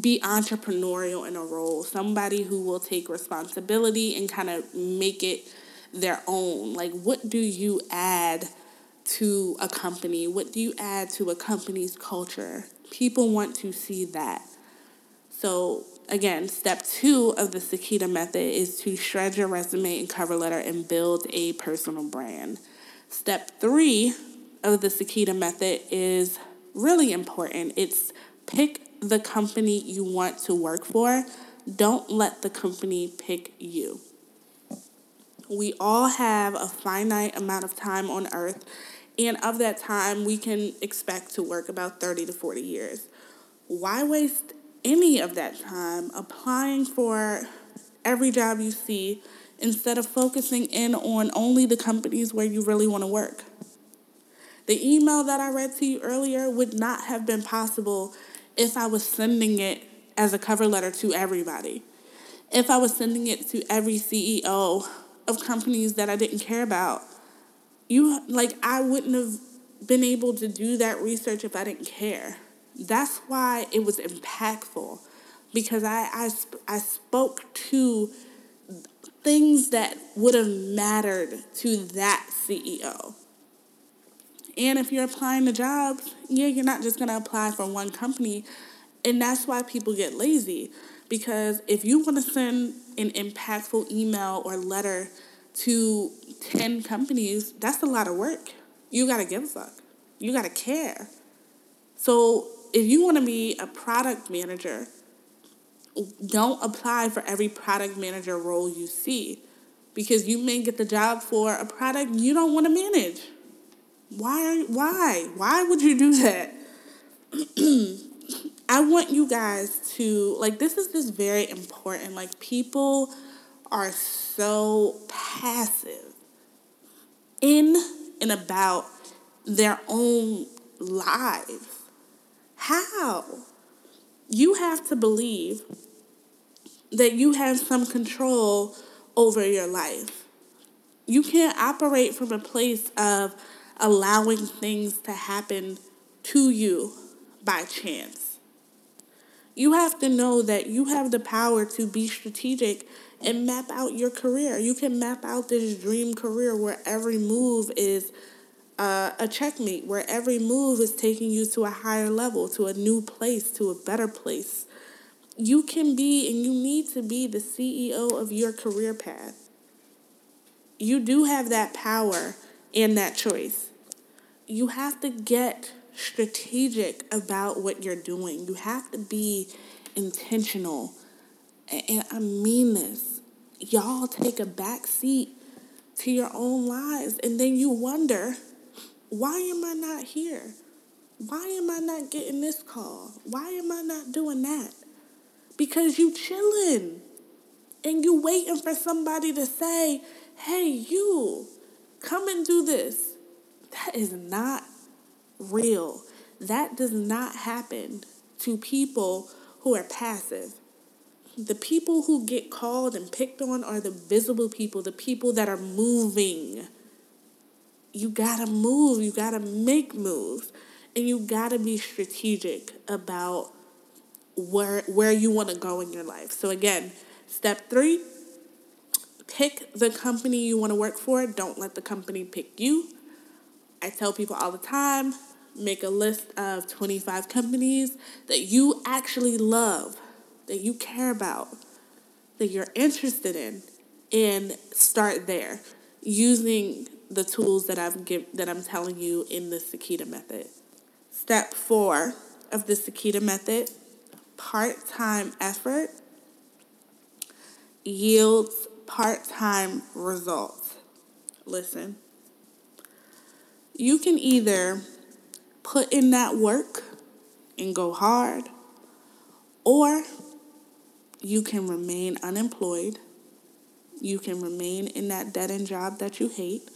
be 0.01 0.21
entrepreneurial 0.23 1.27
in 1.27 1.35
a 1.35 1.43
role, 1.43 1.83
somebody 1.83 2.43
who 2.43 2.63
will 2.63 2.81
take 2.81 3.09
responsibility 3.09 4.15
and 4.17 4.29
kind 4.29 4.51
of 4.51 4.73
make 4.75 5.23
it 5.23 5.53
their 5.93 6.21
own. 6.27 6.75
Like, 6.75 6.93
what 6.93 7.29
do 7.29 7.39
you 7.39 7.81
add 7.91 8.49
to 9.05 9.57
a 9.61 9.69
company? 9.69 10.27
What 10.27 10.53
do 10.53 10.61
you 10.61 10.75
add 10.79 11.11
to 11.11 11.31
a 11.31 11.37
company's 11.37 11.97
culture? 11.97 12.65
People 12.91 13.31
want 13.31 13.57
to 13.57 13.73
see 13.73 14.05
that. 14.07 14.43
So, 15.31 15.85
again, 16.09 16.49
step 16.49 16.83
two 16.83 17.35
of 17.39 17.53
the 17.53 17.59
Sakita 17.59 18.11
method 18.11 18.43
is 18.43 18.81
to 18.81 18.97
shred 18.97 19.37
your 19.37 19.49
resume 19.49 20.01
and 20.01 20.09
cover 20.09 20.37
letter 20.37 20.59
and 20.59 20.87
build 20.87 21.27
a 21.31 21.55
personal 21.55 22.09
brand. 22.09 22.59
Step 23.15 23.61
three 23.61 24.13
of 24.65 24.81
the 24.81 24.89
Sakita 24.89 25.39
method 25.39 25.81
is 25.89 26.41
really 26.75 27.13
important. 27.13 27.73
It's 27.77 28.13
pick 28.47 28.81
the 29.01 29.21
company 29.21 29.81
you 29.81 30.03
want 30.05 30.39
to 30.41 30.55
work 30.55 30.85
for. 30.85 31.25
Don't 31.77 32.11
let 32.11 32.43
the 32.43 32.51
company 32.51 33.15
pick 33.17 33.55
you. 33.61 34.01
We 35.49 35.75
all 35.79 36.09
have 36.09 36.57
a 36.57 36.67
finite 36.67 37.39
amount 37.39 37.63
of 37.63 37.77
time 37.77 38.11
on 38.11 38.27
earth, 38.35 38.65
and 39.17 39.37
of 39.45 39.59
that 39.59 39.79
time, 39.79 40.25
we 40.25 40.37
can 40.37 40.73
expect 40.83 41.33
to 41.37 41.43
work 41.43 41.69
about 41.69 42.01
30 42.01 42.27
to 42.27 42.33
40 42.33 42.61
years. 42.61 43.07
Why 43.69 44.03
waste 44.03 44.55
any 44.85 45.21
of 45.21 45.37
that 45.37 45.61
time 45.61 46.11
applying 46.17 46.85
for 46.85 47.43
every 48.05 48.33
job 48.33 48.59
you 48.59 48.73
see 48.73 49.23
instead 49.65 49.97
of 49.97 50.05
focusing 50.05 50.67
in 50.67 50.95
on 50.95 51.31
only 51.35 51.65
the 51.65 51.77
companies 51.77 52.35
where 52.35 52.45
you 52.45 52.63
really 52.63 52.87
want 52.87 53.03
to 53.03 53.07
work. 53.07 53.45
The 54.67 54.79
email 54.87 55.25
that 55.25 55.41
I 55.41 55.51
read 55.51 55.75
to 55.79 55.87
you 55.87 56.01
earlier 56.01 56.51
would 56.51 56.79
not 56.79 57.05
have 57.07 57.25
been 57.25 57.43
possible 57.43 58.13
if 58.59 58.77
I 58.77 58.87
was 58.87 59.03
sending 59.03 59.59
it 59.59 59.83
as 60.19 60.35
a 60.35 60.39
cover 60.39 60.69
letter 60.69 60.91
to 60.91 61.15
everybody. 61.15 61.83
If 62.53 62.69
I 62.69 62.77
was 62.77 62.95
sending 62.95 63.27
it 63.27 63.49
to 63.49 63.65
every 63.71 63.95
CEO 63.95 64.87
of 65.27 65.41
companies 65.43 65.95
that 65.95 66.11
I 66.11 66.17
didn't 66.17 66.41
care 66.41 66.63
about, 66.63 67.01
you 67.89 68.21
like 68.29 68.53
I 68.63 68.83
wouldn't 68.83 69.15
have 69.15 69.41
been 69.87 70.05
able 70.05 70.35
to 70.35 70.47
do 70.47 70.77
that 70.77 71.01
research 71.01 71.43
if 71.43 71.57
I 71.57 71.65
didn't 71.65 71.87
care. 71.87 72.37
That's 72.79 73.19
why 73.29 73.67
it 73.73 73.85
was 73.85 73.99
impactful 73.99 75.01
because 75.55 75.85
I 75.85 76.09
I, 76.13 76.31
I 76.69 76.79
spoke 76.79 77.53
to 77.71 78.11
things 79.25 79.71
that 79.71 79.97
would 80.15 80.35
have 80.35 80.47
mattered 80.47 81.31
to 81.57 81.77
that 81.77 82.29
CEO. 82.31 83.15
And 84.57 84.79
if 84.79 84.93
you're 84.93 85.05
applying 85.05 85.47
to 85.47 85.53
jobs, 85.53 86.15
yeah, 86.29 86.47
you're 86.47 86.65
not 86.65 86.83
just 86.83 86.99
to 86.99 87.17
apply 87.17 87.51
for 87.51 87.67
one 87.67 87.91
company. 87.91 88.45
And 89.05 89.21
that's 89.21 89.47
why 89.47 89.63
people 89.63 89.95
get 89.95 90.15
lazy. 90.15 90.71
Because 91.09 91.61
if 91.67 91.85
you 91.85 92.05
want 92.05 92.17
to 92.17 92.23
send 92.23 92.75
an 92.97 93.11
impactful 93.11 93.91
email 93.91 94.43
or 94.45 94.57
letter 94.57 95.09
to 95.55 96.11
10 96.51 96.83
companies, 96.83 97.53
that's 97.53 97.83
a 97.83 97.87
lot 97.87 98.07
of 98.07 98.17
work. 98.17 98.53
You 98.91 99.07
got 99.07 99.19
to 99.19 99.25
give 99.25 99.43
a 99.43 99.47
fuck. 99.47 99.73
You 100.19 100.33
got 100.33 100.45
to 100.45 100.51
care. 100.51 101.09
So 101.97 102.47
if 102.73 102.87
you 102.87 103.05
want 103.05 103.19
to 103.19 103.25
be 103.25 103.57
a 103.59 103.67
product 103.67 104.31
manager, 104.31 104.87
don't 106.27 106.63
apply 106.63 107.09
for 107.09 107.23
every 107.27 107.49
product 107.49 107.97
manager 107.97 108.39
role 108.39 108.69
you 108.69 108.87
see 108.87 109.41
because 109.95 110.27
you 110.27 110.39
may 110.39 110.63
get 110.63 110.77
the 110.77 110.85
job 110.85 111.23
for 111.23 111.55
a 111.55 111.65
product 111.65 112.15
you 112.15 112.35
don't 112.35 112.53
want 112.53 112.67
to 112.67 112.73
manage. 112.73 113.21
Why 114.11 114.65
why? 114.69 115.29
Why 115.37 115.63
would 115.65 115.83
you 115.83 115.99
do 115.99 116.15
that? 116.23 116.53
I 118.69 118.81
want 118.81 119.11
you 119.11 119.29
guys 119.29 119.95
to 119.97 120.37
like 120.39 120.59
this 120.59 120.77
is 120.77 120.89
just 120.89 121.15
very 121.15 121.49
important. 121.49 122.15
Like 122.15 122.39
people 122.41 123.15
are 123.71 123.93
so 123.93 125.01
passive 125.09 126.15
in 127.41 127.77
and 128.21 128.33
about 128.33 128.87
their 129.45 129.81
own 129.89 130.47
lives 130.79 131.85
How? 132.57 133.25
You 134.35 134.55
have 134.55 134.85
to 134.89 134.97
believe 134.97 135.63
that 136.91 137.13
you 137.13 137.35
have 137.35 137.57
some 137.57 137.87
control 137.87 138.75
over 139.17 139.47
your 139.47 139.69
life. 139.69 140.25
You 141.07 141.23
can't 141.23 141.57
operate 141.57 142.17
from 142.17 142.33
a 142.33 142.41
place 142.41 142.91
of 142.97 143.33
allowing 143.77 144.39
things 144.39 144.99
to 145.03 145.13
happen 145.13 145.79
to 146.25 146.51
you 146.51 146.93
by 147.45 147.63
chance. 147.67 148.39
You 149.55 149.75
have 149.75 150.01
to 150.01 150.09
know 150.09 150.43
that 150.43 150.67
you 150.67 150.87
have 150.87 151.13
the 151.13 151.21
power 151.21 151.65
to 151.67 151.87
be 151.87 152.09
strategic 152.09 152.89
and 153.25 153.47
map 153.47 153.67
out 153.71 153.95
your 153.95 154.11
career. 154.11 154.59
You 154.59 154.75
can 154.75 154.99
map 154.99 155.25
out 155.25 155.49
this 155.49 155.77
dream 155.81 156.13
career 156.13 156.57
where 156.61 156.81
every 156.85 157.19
move 157.19 157.71
is 157.77 158.11
uh, 158.79 159.13
a 159.19 159.29
checkmate, 159.29 159.87
where 159.87 160.05
every 160.09 160.39
move 160.39 160.81
is 160.81 160.95
taking 160.95 161.31
you 161.31 161.47
to 161.47 161.65
a 161.65 161.71
higher 161.71 162.11
level, 162.11 162.49
to 162.51 162.67
a 162.67 162.75
new 162.75 163.01
place, 163.01 163.51
to 163.53 163.71
a 163.71 163.75
better 163.75 164.09
place. 164.09 164.67
You 165.37 165.63
can 165.63 165.97
be 165.97 166.29
and 166.29 166.45
you 166.45 166.53
need 166.53 166.89
to 166.91 167.03
be 167.03 167.27
the 167.27 167.39
CEO 167.39 168.21
of 168.21 168.33
your 168.33 168.53
career 168.53 168.95
path. 168.95 169.49
You 170.79 171.01
do 171.01 171.25
have 171.25 171.51
that 171.51 171.75
power 171.75 172.35
and 172.75 172.97
that 172.97 173.17
choice. 173.17 173.69
You 174.47 174.69
have 174.69 175.01
to 175.01 175.11
get 175.11 175.73
strategic 175.95 177.13
about 177.15 177.63
what 177.63 177.83
you're 177.83 178.01
doing. 178.01 178.47
You 178.47 178.55
have 178.55 178.91
to 178.91 178.99
be 178.99 179.49
intentional. 179.97 180.93
And 181.89 182.05
I 182.11 182.19
mean 182.19 182.75
this. 182.75 183.21
Y'all 183.59 184.07
take 184.07 184.41
a 184.41 184.47
back 184.47 184.87
seat 184.87 185.31
to 185.99 186.11
your 186.11 186.31
own 186.35 186.67
lives 186.67 187.19
and 187.23 187.39
then 187.39 187.57
you 187.57 187.71
wonder, 187.71 188.37
why 189.11 189.39
am 189.39 189.65
I 189.65 189.75
not 189.75 190.05
here? 190.05 190.55
Why 191.19 191.47
am 191.47 191.71
I 191.71 191.79
not 191.79 192.11
getting 192.11 192.41
this 192.41 192.63
call? 192.63 193.13
Why 193.25 193.51
am 193.51 193.71
I 193.71 193.83
not 193.83 194.13
doing 194.13 194.43
that? 194.43 194.73
Because 195.57 195.99
you 195.99 196.13
chilling 196.13 197.01
and 197.85 198.05
you 198.05 198.21
waiting 198.21 198.57
for 198.57 198.75
somebody 198.75 199.33
to 199.33 199.47
say, 199.47 200.03
hey, 200.37 200.67
you, 200.67 201.47
come 202.01 202.29
and 202.29 202.45
do 202.45 202.65
this. 202.65 203.15
That 203.71 203.95
is 203.95 204.13
not 204.13 204.65
real. 205.39 206.03
That 206.41 206.77
does 206.77 206.93
not 206.93 207.37
happen 207.37 208.03
to 208.41 208.57
people 208.57 209.31
who 209.61 209.75
are 209.75 209.85
passive. 209.85 210.55
The 211.37 211.55
people 211.55 212.03
who 212.03 212.27
get 212.27 212.51
called 212.51 212.95
and 212.95 213.11
picked 213.11 213.43
on 213.43 213.65
are 213.65 213.81
the 213.81 213.91
visible 213.91 214.49
people, 214.49 214.83
the 214.83 214.93
people 214.93 215.33
that 215.33 215.49
are 215.49 215.57
moving. 215.57 216.69
You 217.97 218.11
gotta 218.11 218.47
move, 218.47 219.01
you 219.01 219.13
gotta 219.13 219.39
make 219.39 219.95
moves, 219.95 220.53
and 220.97 221.09
you 221.09 221.21
gotta 221.21 221.61
be 221.61 221.77
strategic 221.77 222.73
about 222.89 223.53
where 224.37 224.83
where 224.89 225.13
you 225.13 225.31
want 225.31 225.49
to 225.51 225.57
go 225.57 225.81
in 225.81 225.93
your 225.93 226.03
life. 226.03 226.33
So 226.33 226.51
again, 226.51 226.91
step 227.29 227.71
3, 227.71 228.01
pick 229.29 229.73
the 229.75 229.91
company 229.91 230.45
you 230.45 230.59
want 230.59 230.73
to 230.73 230.75
work 230.75 230.99
for. 230.99 231.25
Don't 231.29 231.57
let 231.57 231.77
the 231.77 231.81
company 231.81 232.25
pick 232.25 232.59
you. 232.59 232.89
I 233.81 233.91
tell 233.91 234.13
people 234.13 234.35
all 234.35 234.51
the 234.51 234.59
time, 234.59 235.15
make 235.57 235.85
a 235.85 235.89
list 235.89 236.37
of 236.37 236.67
25 236.67 237.29
companies 237.29 237.97
that 238.27 238.41
you 238.41 238.83
actually 238.85 239.39
love, 239.39 239.95
that 240.47 240.59
you 240.59 240.75
care 240.75 241.13
about, 241.13 241.49
that 242.39 242.49
you're 242.49 242.73
interested 242.75 243.37
in, 243.37 243.63
and 244.11 244.59
start 244.73 245.29
there 245.29 245.61
using 246.03 246.89
the 247.15 247.25
tools 247.25 247.67
that 247.67 247.79
I've 247.79 248.05
give, 248.05 248.27
that 248.35 248.49
I'm 248.49 248.63
telling 248.63 248.99
you 248.99 249.27
in 249.31 249.51
the 249.51 249.57
Sakita 249.57 250.07
method. 250.07 250.47
Step 251.11 251.55
4 251.55 252.15
of 252.53 252.67
the 252.67 252.75
Sakita 252.75 253.21
method, 253.23 253.71
part-time 254.37 255.33
effort 255.41 255.91
yields 257.85 258.67
part-time 258.87 259.83
results. 259.95 260.75
Listen. 261.47 261.97
You 263.77 263.99
can 263.99 264.19
either 264.19 264.83
put 265.63 265.93
in 265.93 266.11
that 266.11 266.37
work 266.37 266.83
and 267.59 267.75
go 267.75 267.93
hard, 267.93 268.45
or 269.65 270.05
you 271.21 271.43
can 271.43 271.67
remain 271.67 272.17
unemployed. 272.23 272.99
You 274.01 274.19
can 274.19 274.41
remain 274.41 274.89
in 274.89 275.09
that 275.09 275.33
dead 275.33 275.51
end 275.51 275.67
job 275.67 275.99
that 275.99 276.21
you 276.21 276.29
hate. 276.29 276.69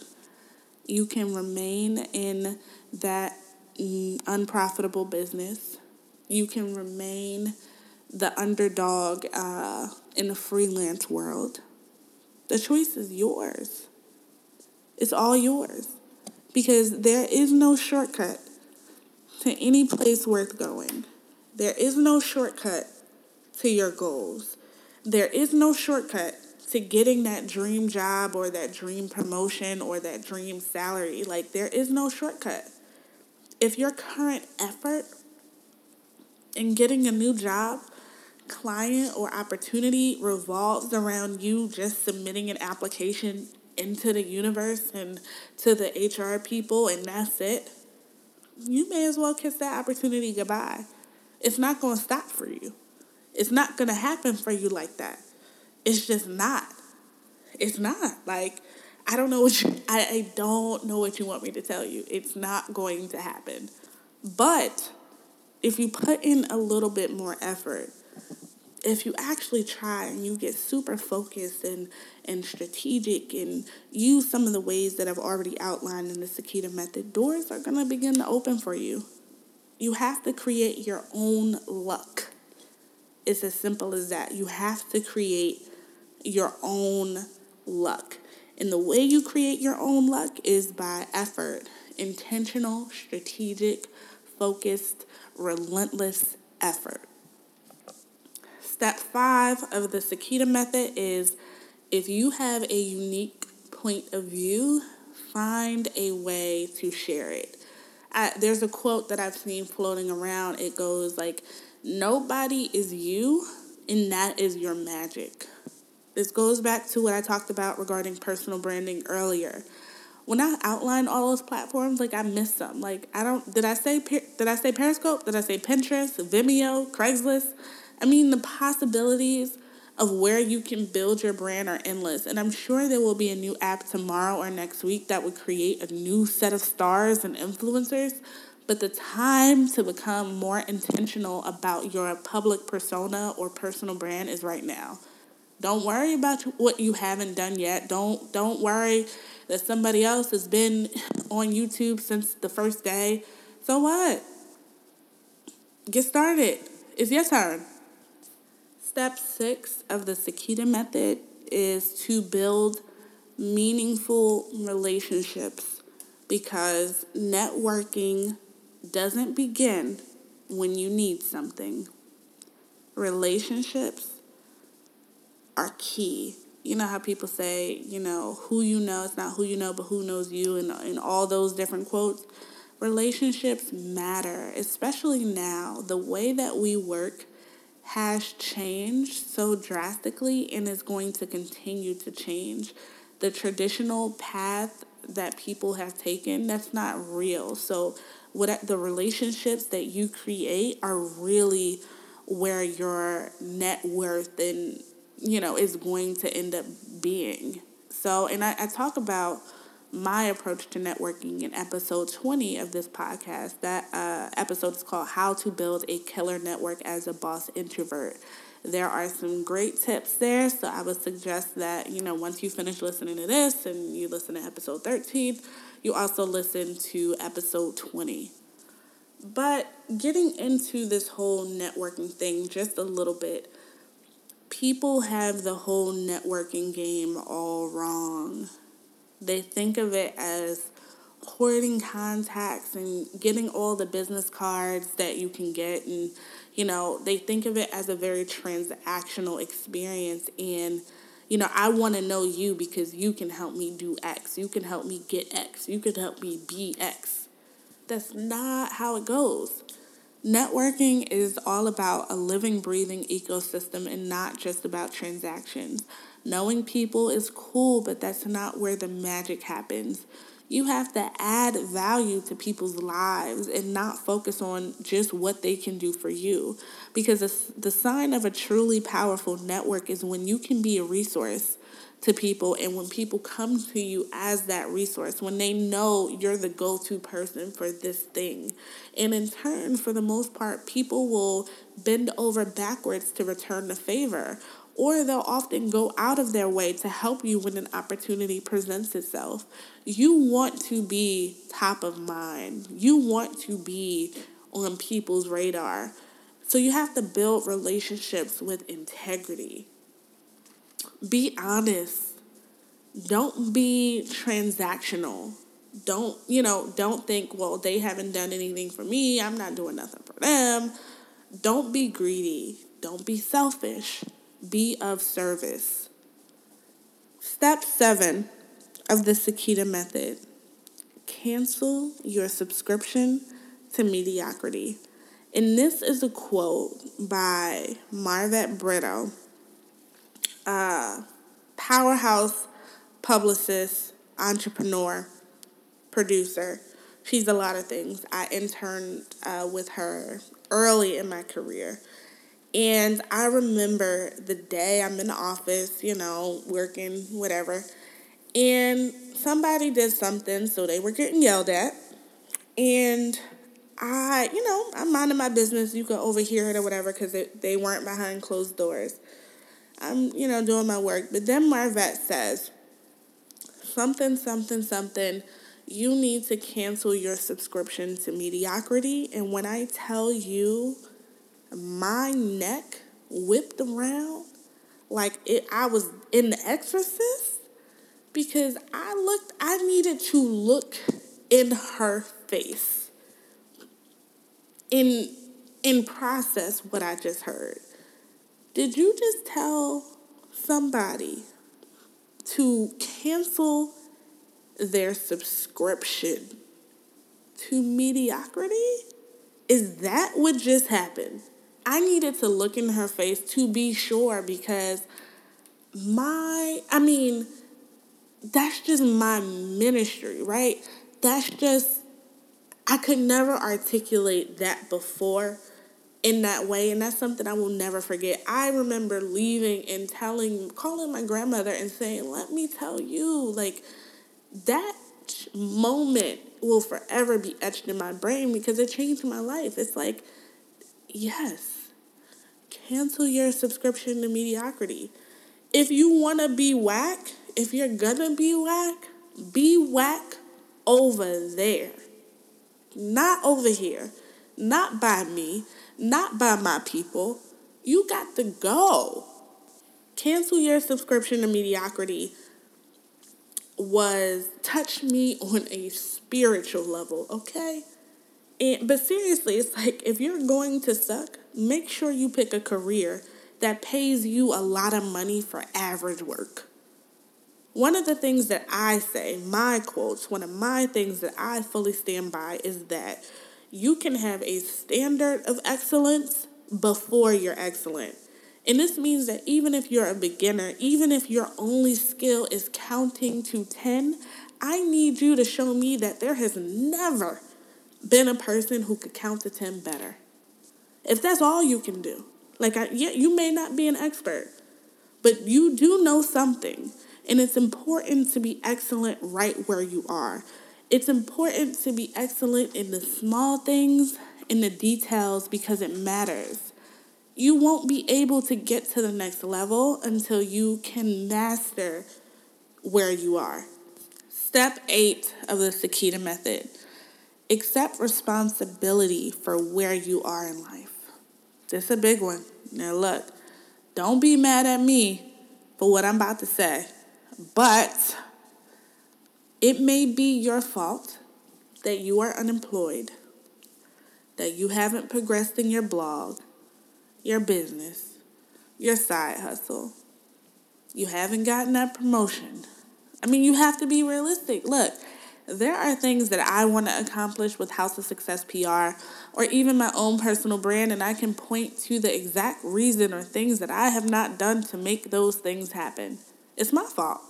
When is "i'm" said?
132.40-132.50, 319.20-319.36, 354.82-354.98, 364.74-364.92, 369.80-370.14, 535.84-535.96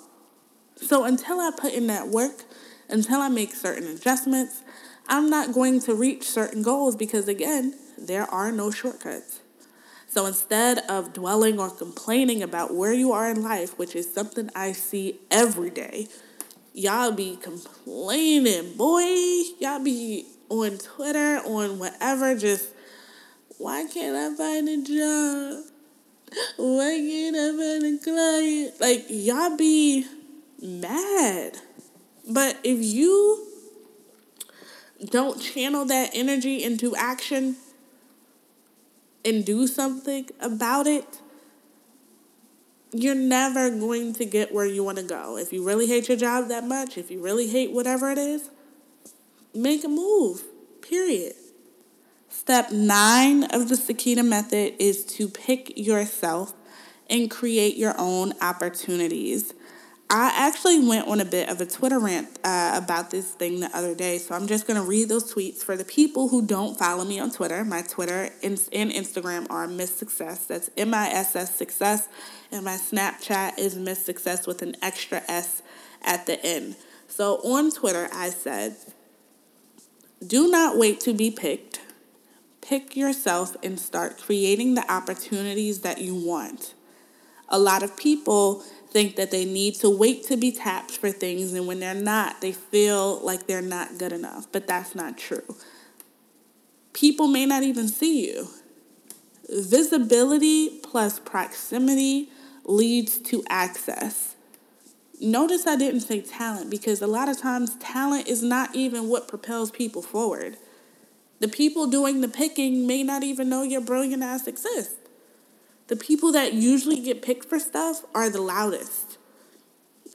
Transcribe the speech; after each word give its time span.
So 0.81 1.05
until 1.05 1.41
I 1.41 1.51
put 1.57 1.73
in 1.73 1.87
that 1.89 2.09
work, 2.09 2.45
until 2.89 3.21
I 3.21 3.29
make 3.29 3.55
certain 3.55 3.89
adjustments, 3.89 4.63
I'm 5.09 5.29
not 5.31 5.53
going 5.53 5.81
to 5.81 5.95
reach 5.95 6.25
certain 6.25 6.63
goals 6.63 6.97
because, 6.97 7.29
again, 7.29 7.75
there 7.97 8.25
are 8.25 8.53
no 8.53 8.71
shortcuts. 8.71 9.41
So 10.07 10.27
instead 10.27 10.79
of 10.89 11.13
dwelling 11.13 11.59
or 11.59 11.71
complaining 11.71 12.43
about 12.43 12.75
where 12.75 12.93
you 12.93 13.13
are 13.13 13.31
in 13.31 13.43
life, 13.43 13.79
which 13.79 13.95
is 13.95 14.13
something 14.13 14.51
I 14.55 14.73
see 14.73 15.21
every 15.31 15.71
day, 15.71 16.09
y'all 16.73 17.13
be 17.13 17.37
complaining, 17.37 18.75
boy. 18.77 19.05
Y'all 19.59 19.83
be 19.83 20.27
on 20.49 20.79
Twitter, 20.79 21.41
on 21.45 21.79
whatever, 21.79 22.35
just 22.35 22.71
why 23.59 23.87
can't 23.93 24.17
I 24.17 24.37
find 24.37 24.69
a 24.69 24.77
job? 24.83 25.65
Why 26.57 26.97
can't 26.97 27.37
I 27.37 27.51
find 27.57 27.85
a 27.85 28.03
client? 28.03 28.81
Like 28.81 29.07
y'all 29.09 29.57
be 29.57 30.07
mad. 30.61 31.59
But 32.29 32.59
if 32.63 32.79
you 32.83 33.47
don't 35.05 35.41
channel 35.41 35.85
that 35.87 36.11
energy 36.13 36.63
into 36.63 36.95
action 36.97 37.57
and 39.25 39.45
do 39.45 39.67
something 39.67 40.29
about 40.41 40.87
it, 40.87 41.21
you're 42.93 43.15
never 43.15 43.71
going 43.71 44.15
to 44.15 44.25
get 44.25 44.53
where 44.53 44.67
you 44.67 44.83
want 44.83 44.99
to 44.99 45.05
go. 45.05 45.37
If 45.37 45.53
you 45.53 45.65
really 45.65 45.87
hate 45.87 46.09
your 46.09 46.17
job 46.17 46.49
that 46.49 46.65
much, 46.65 46.97
if 46.97 47.11
you 47.11 47.23
really 47.23 47.49
hate 47.49 47.71
whatever 47.73 48.11
it 48.11 48.19
is, 48.19 48.51
make 49.55 49.85
a 49.85 49.89
move, 49.89 50.43
period. 50.81 51.35
Step 52.31 52.73
nine 52.73 53.45
of 53.45 53.69
the 53.69 53.75
Sakita 53.75 54.27
method 54.27 54.75
is 54.79 55.05
to 55.05 55.29
pick 55.29 55.77
yourself 55.77 56.55
and 57.11 57.31
create 57.31 57.77
your 57.77 57.95
own 57.99 58.33
opportunities. 58.41 59.53
I 60.11 60.33
actually 60.35 60.87
went 60.87 61.07
on 61.07 61.21
a 61.21 61.25
bit 61.27 61.51
of 61.51 61.61
a 61.61 61.67
Twitter 61.67 61.99
rant 61.99 62.39
uh, 62.43 62.81
about 62.83 63.11
this 63.11 63.31
thing 63.33 63.61
the 63.61 63.71
other 63.77 63.95
day, 63.95 64.17
so 64.17 64.35
I'm 64.35 64.47
just 64.47 64.67
going 64.67 64.81
to 64.81 64.87
read 64.87 65.11
those 65.11 65.31
tweets 65.31 65.59
for 65.59 65.77
the 65.77 65.85
people 65.85 66.29
who 66.29 66.41
don't 66.47 66.79
follow 66.79 67.05
me 67.05 67.21
on 67.21 67.31
Twitter. 67.31 67.63
My 67.63 67.83
Twitter 67.83 68.31
and 68.43 68.57
Instagram 68.57 69.47
are 69.51 69.67
Miss 69.67 69.95
Success. 69.95 70.47
That's 70.47 70.71
M 70.79 70.95
I 70.95 71.09
S 71.09 71.37
S 71.37 71.55
Success, 71.55 72.09
and 72.51 72.65
my 72.65 72.79
Snapchat 72.79 73.59
is 73.59 73.77
Miss 73.77 74.03
Success 74.03 74.47
with 74.47 74.63
an 74.63 74.77
extra 74.81 75.23
S 75.29 75.61
at 76.01 76.25
the 76.25 76.43
end. 76.43 76.77
So 77.07 77.37
on 77.45 77.71
Twitter, 77.71 78.09
I 78.11 78.31
said, 78.31 78.77
"Do 80.27 80.51
not 80.51 80.79
wait 80.79 81.01
to 81.01 81.13
be 81.13 81.31
picked. 81.31 81.81
Pick 82.63 82.97
yourself 82.97 83.57
and 83.63 83.79
start 83.79 84.19
creating 84.19 84.75
the 84.75 84.91
opportunities 84.91 85.81
that 85.81 86.01
you 86.01 86.15
want." 86.15 86.73
A 87.51 87.59
lot 87.59 87.83
of 87.83 87.97
people 87.97 88.63
think 88.91 89.17
that 89.17 89.31
they 89.31 89.45
need 89.45 89.75
to 89.77 89.91
wait 89.91 90.25
to 90.25 90.37
be 90.37 90.53
tapped 90.53 90.93
for 90.93 91.11
things, 91.11 91.53
and 91.53 91.67
when 91.67 91.81
they're 91.81 91.95
not, 91.95 92.41
they 92.41 92.53
feel 92.53 93.21
like 93.21 93.47
they're 93.47 93.63
not 93.63 93.99
good 93.99 94.13
enough. 94.13 94.47
But 94.51 94.67
that's 94.67 94.95
not 94.95 95.19
true. 95.19 95.57
People 96.93 97.29
may 97.29 97.47
not 97.47 97.63
even 97.63 97.89
see 97.89 98.27
you. 98.27 98.49
Visibility 99.49 100.81
plus 100.83 101.19
proximity 101.19 102.29
leads 102.65 103.19
to 103.19 103.43
access. 103.49 104.35
Notice 105.21 105.67
I 105.67 105.77
didn't 105.77 106.01
say 106.01 106.21
talent 106.21 106.71
because 106.71 107.03
a 107.03 107.07
lot 107.07 107.29
of 107.29 107.41
times 107.41 107.77
talent 107.77 108.29
is 108.29 108.43
not 108.43 108.75
even 108.75 109.09
what 109.09 109.27
propels 109.27 109.71
people 109.71 110.03
forward. 110.03 110.59
The 111.41 111.49
people 111.49 111.87
doing 111.87 112.21
the 112.21 112.29
picking 112.29 112.87
may 112.87 113.03
not 113.03 113.23
even 113.23 113.49
know 113.49 113.63
your 113.63 113.81
brilliant 113.81 114.23
ass 114.23 114.47
exists. 114.47 114.98
The 115.89 115.97
people 115.97 116.33
that 116.33 116.53
usually 116.53 117.01
get 117.01 117.23
picked 117.23 117.49
for 117.49 117.59
stuff 117.59 118.05
are 118.15 118.29
the 118.29 118.43
loudest, 118.43 119.17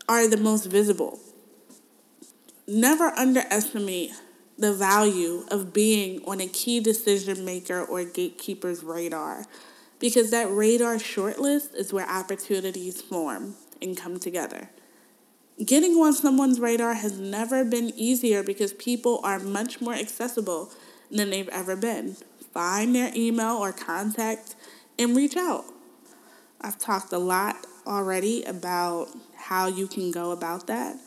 are 0.08 0.28
the 0.28 0.38
most 0.38 0.66
visible. 0.66 1.20
Never 2.68 3.08
underestimate 3.18 4.12
the 4.58 4.72
value 4.72 5.46
of 5.50 5.74
being 5.74 6.24
on 6.26 6.40
a 6.40 6.48
key 6.48 6.80
decision 6.80 7.44
maker 7.44 7.84
or 7.84 8.04
gatekeeper's 8.04 8.84
radar 8.84 9.46
because 10.00 10.30
that 10.30 10.52
radar 10.52 10.98
shortlist 10.98 11.74
is 11.74 11.92
where 11.92 12.08
opportunities 12.08 13.02
form 13.02 13.56
and 13.82 13.98
come 13.98 14.20
together. 14.20 14.70
Getting 15.66 15.94
on 15.94 16.14
someone's 16.14 16.60
radar 16.60 16.94
has 16.94 17.20
never 17.20 17.66
been 17.66 17.92
easier 17.96 18.44
because 18.44 18.74
people 18.74 19.22
are 19.24 19.40
much 19.40 19.82
more 19.82 19.94
accessible 19.94 20.72
than 21.10 21.32
they've 21.32 21.50
ever 21.50 21.76
been. 21.76 22.16
Find 22.54 22.96
their 22.96 23.12
email 23.16 23.56
or 23.56 23.72
contact 23.72 24.56
and 24.98 25.16
reach 25.16 25.36
out. 25.38 25.66
I've 26.62 26.78
talked 26.78 27.12
a 27.14 27.18
lot 27.18 27.58
already 27.86 28.44
about 28.44 29.10
how 29.36 29.68
you 29.68 29.88
can 29.88 30.12
go 30.12 30.32
about 30.32 30.68
that. 30.68 30.98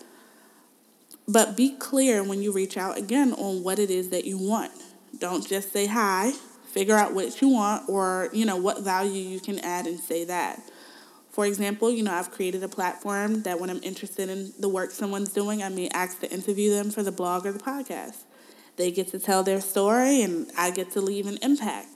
But 1.28 1.56
be 1.56 1.70
clear 1.70 2.22
when 2.22 2.42
you 2.42 2.52
reach 2.52 2.76
out 2.76 2.98
again 2.98 3.32
on 3.32 3.62
what 3.62 3.78
it 3.78 3.90
is 3.90 4.10
that 4.10 4.24
you 4.24 4.38
want. 4.38 4.72
Don't 5.18 5.46
just 5.46 5.72
say 5.72 5.86
hi, 5.86 6.32
figure 6.72 6.94
out 6.94 7.14
what 7.14 7.40
you 7.40 7.48
want 7.48 7.88
or, 7.88 8.28
you 8.32 8.44
know, 8.44 8.56
what 8.56 8.82
value 8.82 9.22
you 9.22 9.40
can 9.40 9.58
add 9.60 9.86
and 9.86 9.98
say 9.98 10.24
that. 10.24 10.60
For 11.30 11.44
example, 11.44 11.90
you 11.90 12.02
know, 12.02 12.12
I've 12.12 12.30
created 12.30 12.62
a 12.62 12.68
platform 12.68 13.42
that 13.42 13.60
when 13.60 13.70
I'm 13.70 13.82
interested 13.82 14.28
in 14.28 14.52
the 14.58 14.68
work 14.68 14.90
someone's 14.90 15.32
doing, 15.32 15.62
I 15.62 15.68
may 15.68 15.88
ask 15.88 16.20
to 16.20 16.30
interview 16.30 16.70
them 16.70 16.90
for 16.90 17.02
the 17.02 17.12
blog 17.12 17.44
or 17.44 17.52
the 17.52 17.58
podcast. 17.58 18.18
They 18.76 18.90
get 18.90 19.08
to 19.08 19.18
tell 19.18 19.42
their 19.42 19.60
story 19.60 20.22
and 20.22 20.50
I 20.56 20.70
get 20.70 20.92
to 20.92 21.00
leave 21.00 21.26
an 21.26 21.38
impact 21.42 21.95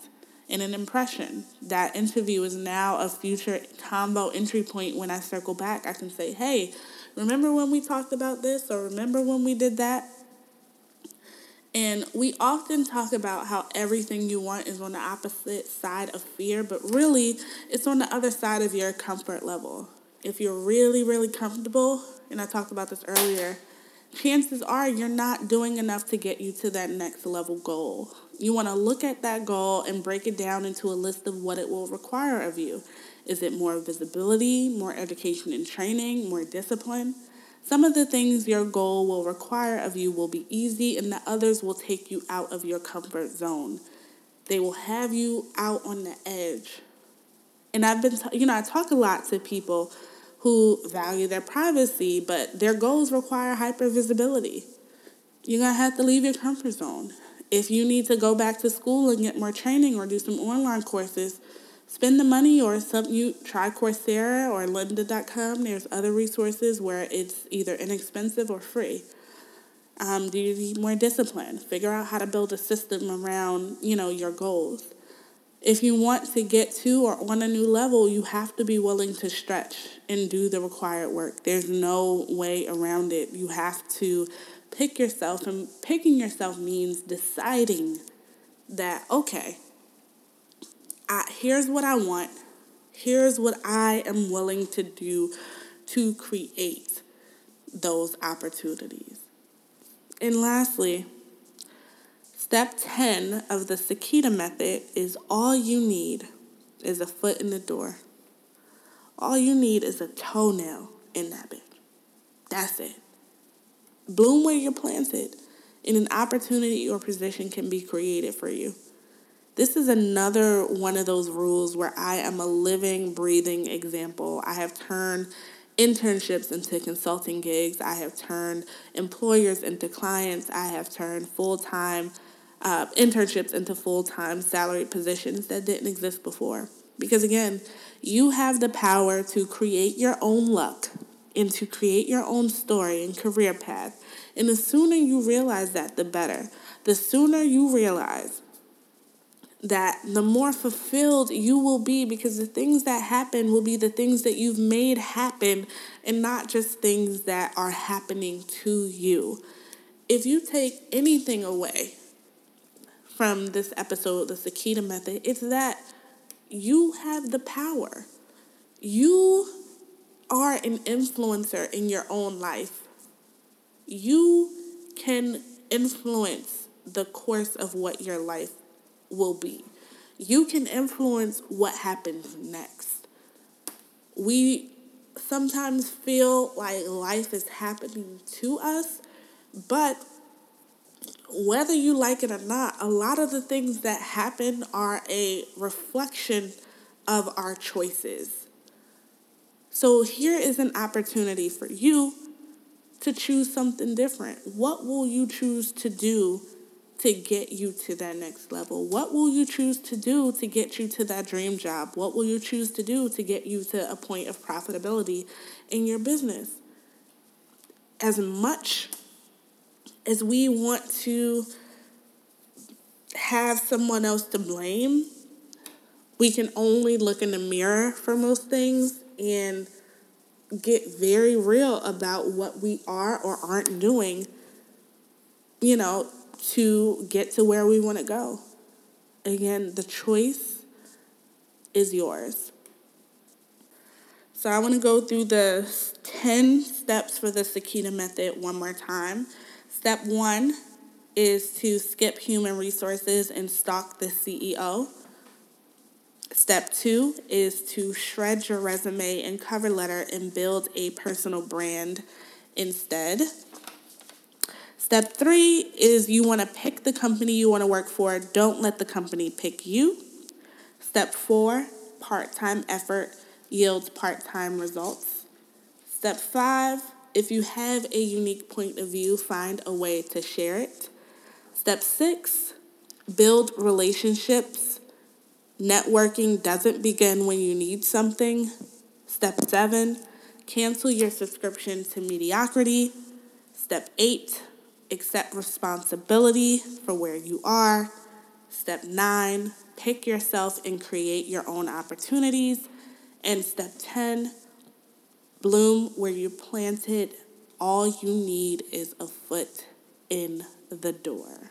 and 0.51 0.61
an 0.63 0.75
impression. 0.75 1.45
That 1.63 1.95
interview 1.97 2.43
is 2.43 2.57
now 2.57 2.99
a 2.99 3.09
future 3.09 3.61
combo 3.79 4.29
entry 4.29 4.63
point 4.63 4.97
when 4.97 5.11
I 5.11 5.21
circle 5.21 5.55
back. 5.55 5.87
I 5.87 5.93
can 5.93 6.11
say, 6.11 6.33
hey, 6.33 6.75
remember 7.17 7.53
when 7.55 7.71
we 7.71 7.81
talked 7.81 8.13
about 8.13 8.43
this 8.43 8.71
or 8.71 8.85
remember 8.85 9.23
when 9.23 9.45
we 9.45 9.55
did 9.55 9.77
that? 9.77 10.05
And 11.73 12.05
we 12.15 12.35
often 12.41 12.85
talk 12.85 13.13
about 13.13 13.47
how 13.47 13.67
everything 13.77 14.23
you 14.23 14.41
want 14.41 14.67
is 14.67 14.81
on 14.81 14.93
the 14.93 14.99
opposite 14.99 15.69
side 15.69 16.11
of 16.15 16.23
fear, 16.23 16.65
but 16.65 16.81
really 16.83 17.39
it's 17.71 17.87
on 17.87 18.01
the 18.01 18.13
other 18.13 18.33
side 18.33 18.63
of 18.63 18.75
your 18.75 18.93
comfort 18.93 19.45
level. 19.45 19.89
If 20.25 20.41
you're 20.41 20.59
really, 20.59 21.05
really 21.05 21.29
comfortable, 21.29 22.03
and 22.29 22.41
I 22.41 22.47
talked 22.47 22.73
about 22.73 22.91
this 22.91 23.05
earlier, 23.07 23.57
chances 24.15 24.63
are 24.63 24.89
you're 24.89 25.09
not 25.09 25.47
doing 25.47 25.79
enough 25.79 26.07
to 26.07 26.17
get 26.17 26.41
you 26.41 26.53
to 26.55 26.71
that 26.71 26.91
next 26.91 27.25
level 27.25 27.59
goal. 27.59 28.17
You 28.41 28.55
want 28.55 28.68
to 28.68 28.74
look 28.74 29.05
at 29.05 29.20
that 29.20 29.45
goal 29.45 29.82
and 29.82 30.03
break 30.03 30.26
it 30.26 30.38
down 30.38 30.64
into 30.64 30.86
a 30.86 30.97
list 30.97 31.26
of 31.26 31.43
what 31.43 31.59
it 31.59 31.68
will 31.68 31.86
require 31.86 32.41
of 32.41 32.59
you. 32.59 32.82
Is 33.26 33.43
it 33.43 33.53
more 33.53 33.78
visibility, 33.78 34.70
more 34.70 34.97
education 34.97 35.53
and 35.53 35.66
training, 35.66 36.30
more 36.30 36.45
discipline? 36.45 37.14
Some 37.62 37.84
of 37.84 37.93
the 37.93 38.07
things 38.07 38.49
your 38.49 38.64
goal 38.64 39.07
will 39.07 39.24
require 39.24 39.76
of 39.78 39.95
you 39.95 40.11
will 40.11 40.26
be 40.26 40.47
easy, 40.49 40.97
and 40.97 41.12
the 41.12 41.20
others 41.26 41.62
will 41.62 41.74
take 41.74 42.11
you 42.11 42.22
out 42.30 42.51
of 42.51 42.64
your 42.64 42.80
comfort 42.80 43.28
zone. 43.28 43.78
They 44.47 44.59
will 44.59 44.72
have 44.72 45.12
you 45.12 45.53
out 45.59 45.82
on 45.84 46.05
the 46.05 46.16
edge. 46.24 46.80
And 47.74 47.84
I've 47.84 48.01
been, 48.01 48.16
you 48.32 48.47
know, 48.47 48.57
I 48.57 48.62
talk 48.62 48.91
a 48.91 48.95
lot 48.95 49.26
to 49.26 49.38
people 49.38 49.93
who 50.38 50.80
value 50.88 51.28
their 51.28 51.43
privacy, 51.43 52.20
but 52.26 52.59
their 52.59 52.72
goals 52.72 53.12
require 53.12 53.55
hyper 53.55 53.91
visibility. 53.91 54.64
You're 55.45 55.61
to 55.61 55.74
have 55.74 55.99
to 55.99 56.03
leave 56.03 56.24
your 56.24 56.32
comfort 56.32 56.72
zone. 56.72 57.12
If 57.51 57.71
you 57.71 57.85
need 57.85 58.07
to 58.07 58.17
go 58.17 58.35
back 58.35 58.59
to 58.61 58.71
school 58.71 59.11
and 59.11 59.21
get 59.21 59.39
more 59.39 59.53
training 59.53 59.97
or 59.97 60.07
do 60.07 60.19
some 60.19 60.39
online 60.39 60.83
courses, 60.83 61.41
spend 61.87 62.21
the 62.21 62.25
money 62.25 62.61
or 62.61 62.79
some 62.79 63.07
you 63.07 63.35
try 63.45 63.71
Coursera 63.71 64.49
or 64.49 64.67
lynda.com. 64.67 65.65
There's 65.65 65.89
other 65.91 66.13
resources 66.13 66.81
where 66.81 67.09
it's 67.11 67.47
either 67.51 67.75
inexpensive 67.75 68.51
or 68.51 68.61
free. 68.61 69.03
Um, 69.99 70.31
do 70.31 70.39
you 70.39 70.55
need 70.55 70.79
more 70.79 70.95
discipline? 70.95 71.59
Figure 71.59 71.93
out 71.93 72.07
how 72.07 72.19
to 72.19 72.27
build 72.27 72.53
a 72.53 72.59
system 72.59 73.11
around, 73.11 73.79
you 73.83 73.97
know, 73.97 74.09
your 74.09 74.31
goals. 74.31 74.95
If 75.61 75.83
you 75.83 75.95
want 75.95 76.33
to 76.33 76.43
get 76.43 76.73
to 76.77 77.05
or 77.05 77.31
on 77.31 77.43
a 77.43 77.49
new 77.49 77.67
level, 77.67 78.09
you 78.09 78.23
have 78.23 78.57
to 78.57 78.65
be 78.65 78.79
willing 78.79 79.15
to 79.17 79.29
stretch 79.29 79.77
and 80.09 80.31
do 80.31 80.49
the 80.49 80.59
required 80.59 81.11
work. 81.11 81.45
There's 81.45 81.69
no 81.69 82.25
way 82.31 82.67
around 82.67 83.13
it. 83.13 83.33
You 83.33 83.49
have 83.49 83.87
to 83.99 84.27
pick 84.71 84.99
yourself, 84.99 85.47
and 85.47 85.68
picking 85.83 86.14
yourself 86.14 86.59
means 86.59 87.01
deciding 87.01 87.99
that, 88.68 89.05
okay, 89.11 89.57
I, 91.09 91.25
here's 91.41 91.68
what 91.68 91.85
I 91.85 91.97
want. 91.97 92.31
Here's 92.93 93.41
what 93.41 93.55
I 93.64 94.03
am 94.07 94.31
willing 94.31 94.66
to 94.68 94.83
do 94.83 95.33
to 95.87 96.14
create 96.14 97.03
those 97.73 98.16
opportunities. 98.23 99.21
And 100.21 100.37
lastly, 100.37 101.07
step 102.37 102.75
10 102.79 103.45
of 103.49 103.66
the 103.66 103.75
Sakita 103.75 104.35
method 104.35 104.83
is 104.95 105.16
all 105.29 105.57
you 105.57 105.81
need 105.81 106.29
is 106.83 107.01
a 107.01 107.07
foot 107.07 107.41
in 107.41 107.51
the 107.51 107.59
door. 107.59 107.97
All 109.18 109.37
you 109.37 109.55
need 109.55 109.83
is 109.83 110.01
a 110.01 110.09
toenail 110.09 110.91
in 111.14 111.31
that 111.31 111.51
bitch. 111.51 111.61
That's 112.51 112.81
it. 112.81 112.97
Bloom 114.11 114.45
where 114.45 114.57
you're 114.57 114.73
planted, 114.73 115.37
and 115.87 115.97
an 115.97 116.09
opportunity 116.11 116.89
or 116.91 116.99
position 116.99 117.49
can 117.49 117.71
be 117.71 117.81
created 117.81 118.35
for 118.35 118.49
you. 118.49 118.75
This 119.55 119.77
is 119.77 119.89
another 119.89 120.65
one 120.65 120.97
of 120.97 121.07
those 121.07 121.31
rules 121.31 121.77
where 121.77 121.93
I 121.97 122.17
am 122.17 122.41
a 122.41 122.47
living, 122.47 123.15
breathing 123.15 123.69
example. 123.69 124.43
I 124.45 124.55
have 124.55 124.75
turned 124.75 125.29
internships 125.79 126.51
into 126.51 126.81
consulting 126.81 127.41
gigs. 127.41 127.81
I 127.81 127.95
have 127.95 128.17
turned 128.17 128.65
employers 128.95 129.63
into 129.63 129.89
clients. 129.89 130.51
I 130.51 130.67
have 130.67 130.91
turned 130.91 131.29
full 131.29 131.57
time 131.57 132.11
uh, 132.63 132.87
internships 132.97 133.55
into 133.55 133.77
full 133.77 134.03
time 134.03 134.43
salaried 134.43 134.91
positions 134.91 135.47
that 135.47 135.65
didn't 135.65 135.87
exist 135.87 136.25
before. 136.25 136.69
Because 136.99 137.23
again, 137.23 137.61
you 138.03 138.31
have 138.31 138.59
the 138.59 138.69
power 138.69 139.23
to 139.23 139.47
create 139.47 139.97
your 139.97 140.17
own 140.21 140.47
luck 140.47 140.89
and 141.37 141.51
to 141.53 141.66
create 141.66 142.09
your 142.09 142.24
own 142.24 142.49
story 142.49 143.05
and 143.05 143.16
career 143.16 143.55
path. 143.55 144.03
And 144.37 144.49
the 144.49 144.57
sooner 144.57 144.97
you 144.97 145.26
realize 145.26 145.72
that, 145.72 145.97
the 145.97 146.05
better. 146.05 146.49
The 146.85 146.95
sooner 146.95 147.43
you 147.43 147.74
realize 147.74 148.43
that 149.62 150.01
the 150.07 150.22
more 150.22 150.53
fulfilled 150.53 151.31
you 151.31 151.59
will 151.59 151.78
be 151.78 152.05
because 152.05 152.39
the 152.39 152.47
things 152.47 152.85
that 152.85 153.03
happen 153.03 153.53
will 153.53 153.62
be 153.62 153.76
the 153.76 153.91
things 153.91 154.22
that 154.22 154.37
you've 154.37 154.59
made 154.59 154.97
happen 154.97 155.66
and 156.03 156.22
not 156.22 156.49
just 156.49 156.81
things 156.81 157.22
that 157.22 157.53
are 157.57 157.70
happening 157.70 158.43
to 158.49 158.87
you. 158.87 159.43
If 160.09 160.24
you 160.24 160.45
take 160.45 160.74
anything 160.93 161.45
away 161.45 161.95
from 163.07 163.49
this 163.49 163.72
episode, 163.76 164.28
the 164.28 164.35
Sakita 164.35 164.85
method, 164.85 165.20
it's 165.24 165.41
that 165.41 165.78
you 166.49 166.93
have 166.93 167.31
the 167.31 167.39
power. 167.39 168.07
You 168.81 169.47
are 170.31 170.55
an 170.55 170.78
influencer 170.81 171.70
in 171.72 171.89
your 171.89 172.07
own 172.09 172.39
life. 172.39 172.81
You 173.87 174.51
can 174.97 175.43
influence 175.70 176.68
the 176.87 177.05
course 177.05 177.57
of 177.57 177.74
what 177.74 178.01
your 178.01 178.18
life 178.18 178.53
will 179.11 179.35
be. 179.35 179.64
You 180.18 180.45
can 180.45 180.66
influence 180.66 181.43
what 181.49 181.78
happens 181.78 182.37
next. 182.37 183.09
We 184.16 184.70
sometimes 185.16 185.89
feel 185.89 186.53
like 186.57 186.87
life 186.87 187.33
is 187.33 187.49
happening 187.49 188.20
to 188.41 188.59
us, 188.59 189.01
but 189.68 189.97
whether 191.33 191.72
you 191.72 191.97
like 191.97 192.22
it 192.22 192.31
or 192.31 192.39
not, 192.39 192.76
a 192.81 192.87
lot 192.89 193.18
of 193.18 193.31
the 193.31 193.41
things 193.41 193.81
that 193.81 194.01
happen 194.01 194.64
are 194.72 195.03
a 195.09 195.45
reflection 195.57 196.53
of 197.07 197.33
our 197.37 197.55
choices. 197.55 198.39
So 199.71 200.03
here 200.03 200.39
is 200.39 200.59
an 200.59 200.77
opportunity 200.77 201.49
for 201.49 201.66
you 201.66 202.14
to 203.01 203.12
choose 203.12 203.53
something 203.53 203.95
different. 203.95 204.41
What 204.55 204.85
will 204.85 205.07
you 205.07 205.27
choose 205.27 205.73
to 205.73 205.89
do 205.89 206.43
to 206.99 207.14
get 207.14 207.53
you 207.53 207.73
to 207.87 207.95
that 207.95 208.16
next 208.16 208.53
level? 208.53 208.87
What 208.87 209.14
will 209.14 209.31
you 209.31 209.47
choose 209.47 209.79
to 209.83 209.97
do 209.97 210.33
to 210.33 210.47
get 210.47 210.79
you 210.79 210.89
to 210.89 211.05
that 211.05 211.27
dream 211.27 211.57
job? 211.57 211.93
What 211.95 212.14
will 212.14 212.25
you 212.25 212.39
choose 212.39 212.71
to 212.73 212.83
do 212.83 213.09
to 213.09 213.23
get 213.23 213.47
you 213.47 213.64
to 213.64 213.91
a 213.91 213.97
point 213.97 214.29
of 214.29 214.45
profitability 214.45 215.27
in 215.71 215.87
your 215.87 215.99
business? 215.99 216.51
As 218.01 218.18
much 218.18 218.89
as 220.05 220.23
we 220.25 220.49
want 220.49 220.91
to 221.03 221.47
have 223.14 223.61
someone 223.61 224.05
else 224.05 224.23
to 224.25 224.39
blame, 224.39 225.07
we 226.18 226.31
can 226.31 226.51
only 226.57 226.99
look 226.99 227.23
in 227.23 227.31
the 227.31 227.39
mirror 227.39 227.93
for 227.93 228.16
most 228.16 228.51
things 228.51 229.01
and 229.21 229.66
get 230.62 230.83
very 230.99 231.37
real 231.37 231.77
about 231.85 232.33
what 232.33 232.61
we 232.61 232.81
are 232.87 233.18
or 233.18 233.37
aren't 233.43 233.79
doing, 233.79 234.27
you 235.61 235.77
know, 235.77 236.09
to 236.49 237.07
get 237.09 237.33
to 237.33 237.45
where 237.45 237.66
we 237.66 237.79
want 237.79 237.99
to 237.99 238.05
go. 238.05 238.41
Again, 239.25 239.75
the 239.75 239.83
choice 239.83 240.64
is 241.75 241.95
yours. 241.95 242.53
So 244.33 244.49
I 244.49 244.59
want 244.59 244.73
to 244.73 244.81
go 244.81 245.03
through 245.03 245.27
the 245.27 245.71
10 246.03 246.62
steps 246.62 247.18
for 247.18 247.31
the 247.31 247.43
Sakita 247.43 247.93
method 247.93 248.41
one 248.41 248.57
more 248.57 248.73
time. 248.73 249.27
Step 249.68 250.01
one 250.07 250.55
is 251.14 251.53
to 251.59 251.79
skip 251.79 252.18
human 252.18 252.57
resources 252.57 253.31
and 253.31 253.51
stalk 253.51 253.99
the 253.99 254.07
CEO. 254.07 254.89
Step 256.33 256.72
two 256.72 257.14
is 257.28 257.62
to 257.72 257.93
shred 257.93 258.49
your 258.49 258.61
resume 258.61 259.22
and 259.22 259.41
cover 259.41 259.68
letter 259.68 260.07
and 260.12 260.33
build 260.33 260.68
a 260.74 260.91
personal 260.91 261.45
brand 261.45 262.03
instead. 262.57 263.20
Step 264.78 265.12
three 265.12 265.70
is 265.78 266.09
you 266.09 266.26
want 266.26 266.41
to 266.41 266.47
pick 266.47 266.85
the 266.85 266.93
company 266.93 267.33
you 267.33 267.51
want 267.51 267.62
to 267.62 267.66
work 267.66 267.89
for. 267.89 268.18
Don't 268.18 268.61
let 268.61 268.78
the 268.78 268.85
company 268.85 269.31
pick 269.31 269.66
you. 269.66 269.99
Step 270.78 271.12
four, 271.12 271.66
part 272.01 272.33
time 272.33 272.64
effort 272.68 273.11
yields 273.51 273.91
part 273.91 274.24
time 274.24 274.61
results. 274.61 275.24
Step 275.89 276.16
five, 276.16 276.81
if 277.14 277.31
you 277.31 277.43
have 277.43 277.87
a 277.93 278.01
unique 278.01 278.49
point 278.49 278.78
of 278.78 278.89
view, 278.89 279.16
find 279.16 279.61
a 279.66 279.72
way 279.72 280.01
to 280.03 280.22
share 280.22 280.57
it. 280.57 280.89
Step 281.55 281.83
six, 281.83 282.55
build 283.14 283.53
relationships. 283.59 284.80
Networking 285.61 286.43
doesn't 286.43 286.83
begin 286.83 287.27
when 287.27 287.39
you 287.39 287.55
need 287.55 287.85
something. 287.85 288.51
Step 289.07 289.43
seven, 289.47 289.99
cancel 290.47 290.91
your 290.91 291.11
subscription 291.11 291.85
to 291.85 292.01
mediocrity. 292.01 292.93
Step 293.53 293.91
eight, 293.99 294.43
accept 294.91 295.35
responsibility 295.35 296.59
for 296.59 296.95
where 296.95 297.17
you 297.17 297.43
are. 297.45 297.91
Step 298.49 298.85
nine, 298.85 299.53
pick 299.77 300.07
yourself 300.07 300.65
and 300.65 300.83
create 300.83 301.27
your 301.27 301.47
own 301.47 301.69
opportunities. 301.69 302.67
And 303.23 303.45
step 303.45 303.73
10, 303.79 304.33
bloom 305.43 305.91
where 305.95 306.11
you 306.11 306.31
planted. 306.31 307.11
All 307.61 307.87
you 307.87 308.09
need 308.09 308.63
is 308.73 308.95
a 308.99 309.07
foot 309.07 309.67
in 310.09 310.45
the 310.71 310.93
door. 310.93 311.51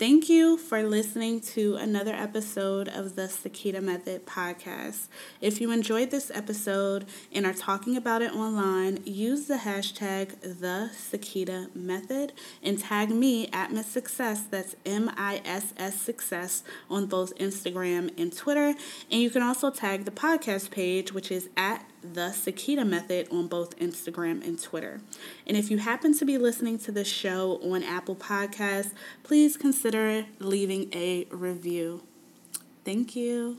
Thank 0.00 0.30
you 0.30 0.56
for 0.56 0.82
listening 0.82 1.42
to 1.52 1.74
another 1.74 2.14
episode 2.14 2.88
of 2.88 3.16
the 3.16 3.24
Sakita 3.28 3.82
Method 3.82 4.24
podcast. 4.24 5.08
If 5.42 5.60
you 5.60 5.70
enjoyed 5.72 6.10
this 6.10 6.30
episode 6.34 7.04
and 7.30 7.44
are 7.44 7.52
talking 7.52 7.98
about 7.98 8.22
it 8.22 8.32
online, 8.32 9.00
use 9.04 9.44
the 9.46 9.56
hashtag 9.56 10.40
the 10.40 10.90
Sakita 10.94 11.76
Method 11.76 12.32
and 12.62 12.78
tag 12.78 13.10
me 13.10 13.48
at 13.52 13.72
Miss 13.72 13.88
Success. 13.88 14.44
That's 14.44 14.74
M 14.86 15.10
I 15.18 15.42
S 15.44 15.74
S 15.76 16.00
Success 16.00 16.62
on 16.88 17.04
both 17.04 17.36
Instagram 17.36 18.18
and 18.18 18.34
Twitter. 18.34 18.74
And 19.10 19.20
you 19.20 19.28
can 19.28 19.42
also 19.42 19.68
tag 19.68 20.06
the 20.06 20.10
podcast 20.10 20.70
page, 20.70 21.12
which 21.12 21.30
is 21.30 21.50
at 21.58 21.84
the 22.02 22.30
Sakita 22.30 22.86
Method 22.86 23.28
on 23.30 23.46
both 23.46 23.76
Instagram 23.78 24.44
and 24.46 24.60
Twitter. 24.60 25.00
And 25.46 25.56
if 25.56 25.70
you 25.70 25.78
happen 25.78 26.16
to 26.18 26.24
be 26.24 26.38
listening 26.38 26.78
to 26.80 26.92
this 26.92 27.08
show 27.08 27.60
on 27.62 27.82
Apple 27.82 28.16
Podcasts, 28.16 28.92
please 29.22 29.56
consider 29.56 30.26
leaving 30.38 30.90
a 30.94 31.26
review. 31.30 32.02
Thank 32.84 33.14
you. 33.14 33.58